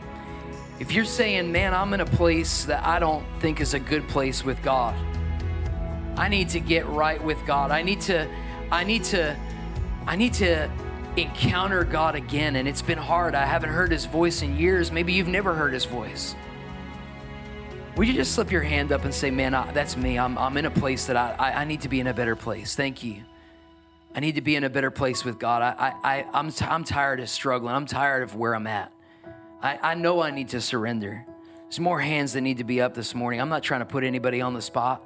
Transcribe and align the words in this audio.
If 0.79 0.93
you're 0.93 1.05
saying, 1.05 1.51
man, 1.51 1.75
I'm 1.75 1.93
in 1.93 1.99
a 1.99 2.07
place 2.07 2.67
that 2.67 2.87
I 2.87 3.01
don't 3.01 3.27
think 3.41 3.61
is 3.61 3.75
a 3.75 3.81
good 3.81 4.07
place 4.07 4.45
with 4.45 4.63
God, 4.63 4.95
I 6.17 6.29
need 6.29 6.49
to 6.51 6.61
get 6.61 6.87
right 6.87 7.23
with 7.23 7.45
God. 7.47 7.73
I 7.73 7.83
need 7.83 8.01
to, 8.03 8.29
I 8.71 8.85
need 8.85 9.03
to, 9.05 9.37
I 10.07 10.15
need 10.15 10.35
to 10.35 10.71
encounter 11.17 11.83
God 11.83 12.15
again. 12.15 12.55
And 12.55 12.69
it's 12.69 12.81
been 12.81 12.97
hard. 12.97 13.35
I 13.35 13.45
haven't 13.45 13.71
heard 13.71 13.91
his 13.91 14.05
voice 14.05 14.41
in 14.41 14.57
years. 14.57 14.93
Maybe 14.93 15.13
you've 15.13 15.27
never 15.27 15.53
heard 15.53 15.73
his 15.73 15.85
voice. 15.85 16.37
Would 17.97 18.07
you 18.07 18.15
just 18.15 18.37
slip 18.37 18.53
your 18.53 18.63
hand 18.63 18.93
up 18.93 19.05
and 19.05 19.13
say, 19.13 19.33
Man, 19.33 19.53
I, 19.53 19.73
that's 19.73 19.97
me. 19.97 20.17
I'm, 20.17 20.39
I'm 20.39 20.57
in 20.57 20.67
a 20.67 20.71
place 20.71 21.07
that 21.07 21.17
I, 21.17 21.35
I, 21.37 21.63
I, 21.63 21.65
need 21.65 21.81
to 21.81 21.89
be 21.89 21.99
in 21.99 22.07
a 22.07 22.15
better 22.15 22.37
place. 22.37 22.77
Thank 22.77 23.03
you. 23.03 23.25
I 24.15 24.21
need 24.21 24.37
to 24.37 24.41
be 24.41 24.57
in 24.57 24.65
a 24.65 24.71
better 24.71 24.91
place 24.91 25.25
with 25.25 25.39
God. 25.39 25.63
I, 25.63 25.95
I, 26.03 26.27
I'm, 26.33 26.51
t- 26.51 26.65
I'm 26.65 26.85
tired 26.85 27.21
of 27.21 27.29
struggling. 27.29 27.75
I'm 27.75 27.87
tired 27.87 28.23
of 28.23 28.35
where 28.35 28.55
I'm 28.55 28.67
at. 28.67 28.93
I, 29.63 29.79
I 29.83 29.95
know 29.95 30.23
I 30.23 30.31
need 30.31 30.49
to 30.51 30.61
surrender. 30.61 31.25
There's 31.63 31.81
more 31.81 32.01
hands 32.01 32.33
that 32.33 32.41
need 32.41 32.59
to 32.59 32.65
be 32.65 32.81
up 32.81 32.95
this 32.95 33.15
morning. 33.15 33.41
I'm 33.41 33.49
not 33.49 33.63
trying 33.63 33.81
to 33.81 33.87
put 33.87 34.05
anybody 34.05 34.41
on 34.41 34.55
the 34.55 34.63
spot. 34.63 35.03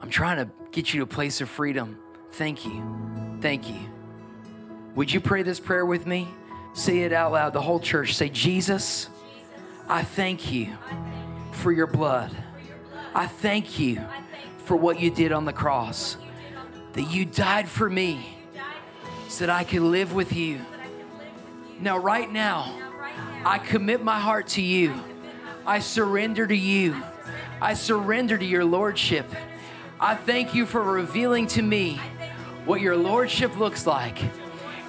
I'm 0.00 0.10
trying 0.10 0.38
to 0.44 0.50
get 0.72 0.92
you 0.92 1.00
to 1.00 1.04
a 1.04 1.06
place 1.06 1.40
of 1.40 1.48
freedom. 1.48 1.98
Thank 2.32 2.66
you. 2.66 3.38
Thank 3.40 3.68
you. 3.68 3.78
Would 4.96 5.12
you 5.12 5.20
pray 5.20 5.42
this 5.42 5.60
prayer 5.60 5.86
with 5.86 6.06
me? 6.06 6.28
Say 6.72 7.00
it 7.00 7.12
out 7.12 7.32
loud. 7.32 7.52
The 7.52 7.62
whole 7.62 7.80
church 7.80 8.14
say, 8.14 8.28
Jesus, 8.28 9.08
I 9.88 10.02
thank 10.02 10.50
you 10.52 10.76
for 11.52 11.72
your 11.72 11.86
blood. 11.86 12.36
I 13.14 13.26
thank 13.26 13.78
you 13.78 14.04
for 14.64 14.76
what 14.76 15.00
you 15.00 15.10
did 15.10 15.32
on 15.32 15.44
the 15.44 15.52
cross, 15.52 16.16
that 16.96 17.10
you 17.10 17.26
died 17.26 17.68
for 17.68 17.88
me 17.90 18.26
so 19.28 19.46
that 19.46 19.54
I 19.54 19.64
could 19.64 19.82
live 19.82 20.14
with 20.14 20.32
you. 20.32 20.60
Now, 21.78 21.98
right 21.98 22.30
now, 22.30 22.74
I 23.44 23.58
commit 23.58 24.02
my 24.02 24.18
heart 24.18 24.48
to 24.48 24.62
you. 24.62 24.94
I 25.66 25.80
surrender 25.80 26.46
to 26.46 26.56
you. 26.56 26.96
I 27.60 27.74
surrender 27.74 28.38
to 28.38 28.44
your 28.44 28.64
lordship. 28.64 29.26
I 30.00 30.14
thank 30.14 30.54
you 30.54 30.64
for 30.64 30.82
revealing 30.82 31.46
to 31.48 31.62
me 31.62 32.00
what 32.64 32.80
your 32.80 32.96
lordship 32.96 33.58
looks 33.58 33.86
like 33.86 34.22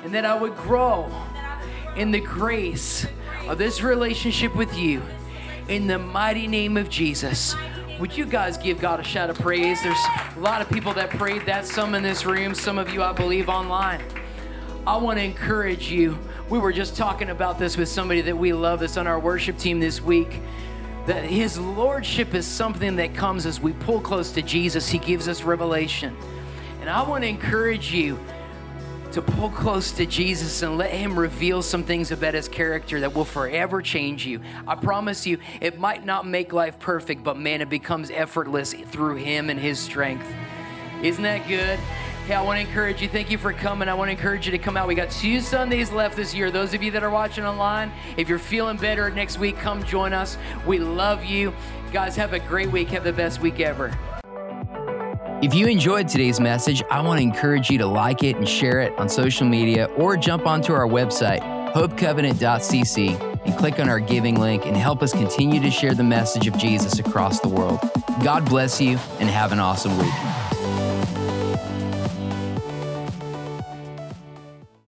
and 0.05 0.13
that 0.13 0.23
I 0.23 0.39
would 0.39 0.55
grow 0.55 1.11
in 1.97 2.11
the 2.11 2.21
grace 2.21 3.05
of 3.49 3.57
this 3.57 3.81
relationship 3.81 4.55
with 4.55 4.77
you 4.77 5.01
in 5.67 5.87
the 5.87 5.99
mighty 5.99 6.47
name 6.47 6.77
of 6.77 6.89
Jesus. 6.89 7.53
Would 7.99 8.15
you 8.15 8.27
guys 8.27 8.59
give 8.59 8.79
God 8.79 8.99
a 8.99 9.03
shout 9.03 9.31
of 9.31 9.39
praise? 9.39 9.81
There's 9.81 9.97
a 10.35 10.39
lot 10.39 10.61
of 10.61 10.69
people 10.69 10.93
that 10.93 11.09
prayed 11.09 11.47
that, 11.47 11.65
some 11.65 11.95
in 11.95 12.03
this 12.03 12.27
room, 12.27 12.53
some 12.53 12.77
of 12.77 12.93
you, 12.93 13.01
I 13.01 13.11
believe, 13.11 13.49
online. 13.49 14.03
I 14.85 14.97
want 14.97 15.17
to 15.17 15.23
encourage 15.23 15.89
you. 15.89 16.15
We 16.47 16.59
were 16.59 16.71
just 16.71 16.95
talking 16.95 17.31
about 17.31 17.57
this 17.57 17.75
with 17.75 17.89
somebody 17.89 18.21
that 18.21 18.37
we 18.37 18.53
love 18.53 18.81
that's 18.81 18.97
on 18.97 19.07
our 19.07 19.19
worship 19.19 19.57
team 19.57 19.79
this 19.79 19.99
week. 19.99 20.41
That 21.07 21.23
his 21.23 21.57
lordship 21.57 22.35
is 22.35 22.45
something 22.45 22.97
that 22.97 23.15
comes 23.15 23.47
as 23.47 23.59
we 23.59 23.73
pull 23.73 23.99
close 23.99 24.31
to 24.33 24.43
Jesus. 24.43 24.87
He 24.87 24.99
gives 24.99 25.27
us 25.27 25.41
revelation. 25.41 26.15
And 26.81 26.91
I 26.91 27.01
want 27.01 27.23
to 27.23 27.27
encourage 27.27 27.91
you 27.91 28.19
to 29.17 29.23
pull 29.23 29.49
close 29.49 29.91
to 29.93 30.05
Jesus 30.05 30.61
and 30.61 30.77
let 30.77 30.91
Him 30.91 31.17
reveal 31.17 31.63
some 31.63 31.83
things 31.83 32.11
about 32.11 32.35
His 32.35 32.47
character 32.47 32.99
that 32.99 33.15
will 33.15 33.25
forever 33.25 33.81
change 33.81 34.27
you. 34.27 34.41
I 34.67 34.75
promise 34.75 35.25
you, 35.25 35.39
it 35.59 35.79
might 35.79 36.05
not 36.05 36.27
make 36.27 36.53
life 36.53 36.77
perfect, 36.77 37.23
but 37.23 37.35
man, 37.35 37.61
it 37.61 37.67
becomes 37.67 38.11
effortless 38.11 38.73
through 38.73 39.15
Him 39.15 39.49
and 39.49 39.59
His 39.59 39.79
strength. 39.79 40.31
Isn't 41.01 41.23
that 41.23 41.47
good? 41.47 41.79
Hey, 42.27 42.35
I 42.35 42.43
want 42.43 42.61
to 42.61 42.67
encourage 42.67 43.01
you. 43.01 43.07
Thank 43.07 43.31
you 43.31 43.39
for 43.39 43.53
coming. 43.53 43.89
I 43.89 43.95
want 43.95 44.09
to 44.09 44.11
encourage 44.11 44.45
you 44.45 44.51
to 44.51 44.59
come 44.59 44.77
out. 44.77 44.87
We 44.87 44.93
got 44.93 45.09
two 45.09 45.41
Sundays 45.41 45.91
left 45.91 46.15
this 46.15 46.35
year. 46.35 46.51
Those 46.51 46.75
of 46.75 46.83
you 46.83 46.91
that 46.91 47.01
are 47.01 47.09
watching 47.09 47.43
online, 47.43 47.91
if 48.17 48.29
you're 48.29 48.37
feeling 48.37 48.77
better 48.77 49.09
next 49.09 49.39
week, 49.39 49.57
come 49.57 49.83
join 49.83 50.13
us. 50.13 50.37
We 50.67 50.77
love 50.77 51.23
you. 51.23 51.55
Guys, 51.91 52.15
have 52.17 52.33
a 52.33 52.39
great 52.39 52.69
week. 52.69 52.89
Have 52.89 53.03
the 53.03 53.13
best 53.13 53.41
week 53.41 53.59
ever. 53.61 53.97
If 55.39 55.53
you 55.53 55.67
enjoyed 55.67 56.07
today's 56.07 56.39
message, 56.39 56.81
I 56.89 56.99
want 56.99 57.19
to 57.19 57.23
encourage 57.23 57.69
you 57.69 57.77
to 57.77 57.85
like 57.85 58.23
it 58.23 58.37
and 58.37 58.49
share 58.49 58.79
it 58.79 58.97
on 58.97 59.07
social 59.07 59.47
media 59.47 59.85
or 59.95 60.17
jump 60.17 60.47
onto 60.47 60.73
our 60.73 60.87
website, 60.87 61.41
hopecovenant.cc, 61.73 63.45
and 63.45 63.55
click 63.55 63.79
on 63.79 63.87
our 63.87 63.99
giving 63.99 64.39
link 64.39 64.65
and 64.65 64.75
help 64.75 65.03
us 65.03 65.11
continue 65.11 65.61
to 65.61 65.69
share 65.69 65.93
the 65.93 66.03
message 66.03 66.47
of 66.47 66.57
Jesus 66.57 66.97
across 66.97 67.39
the 67.39 67.49
world. 67.49 67.79
God 68.23 68.45
bless 68.45 68.81
you 68.81 68.97
and 69.19 69.29
have 69.29 69.51
an 69.51 69.59
awesome 69.59 69.95
week. 69.99 70.46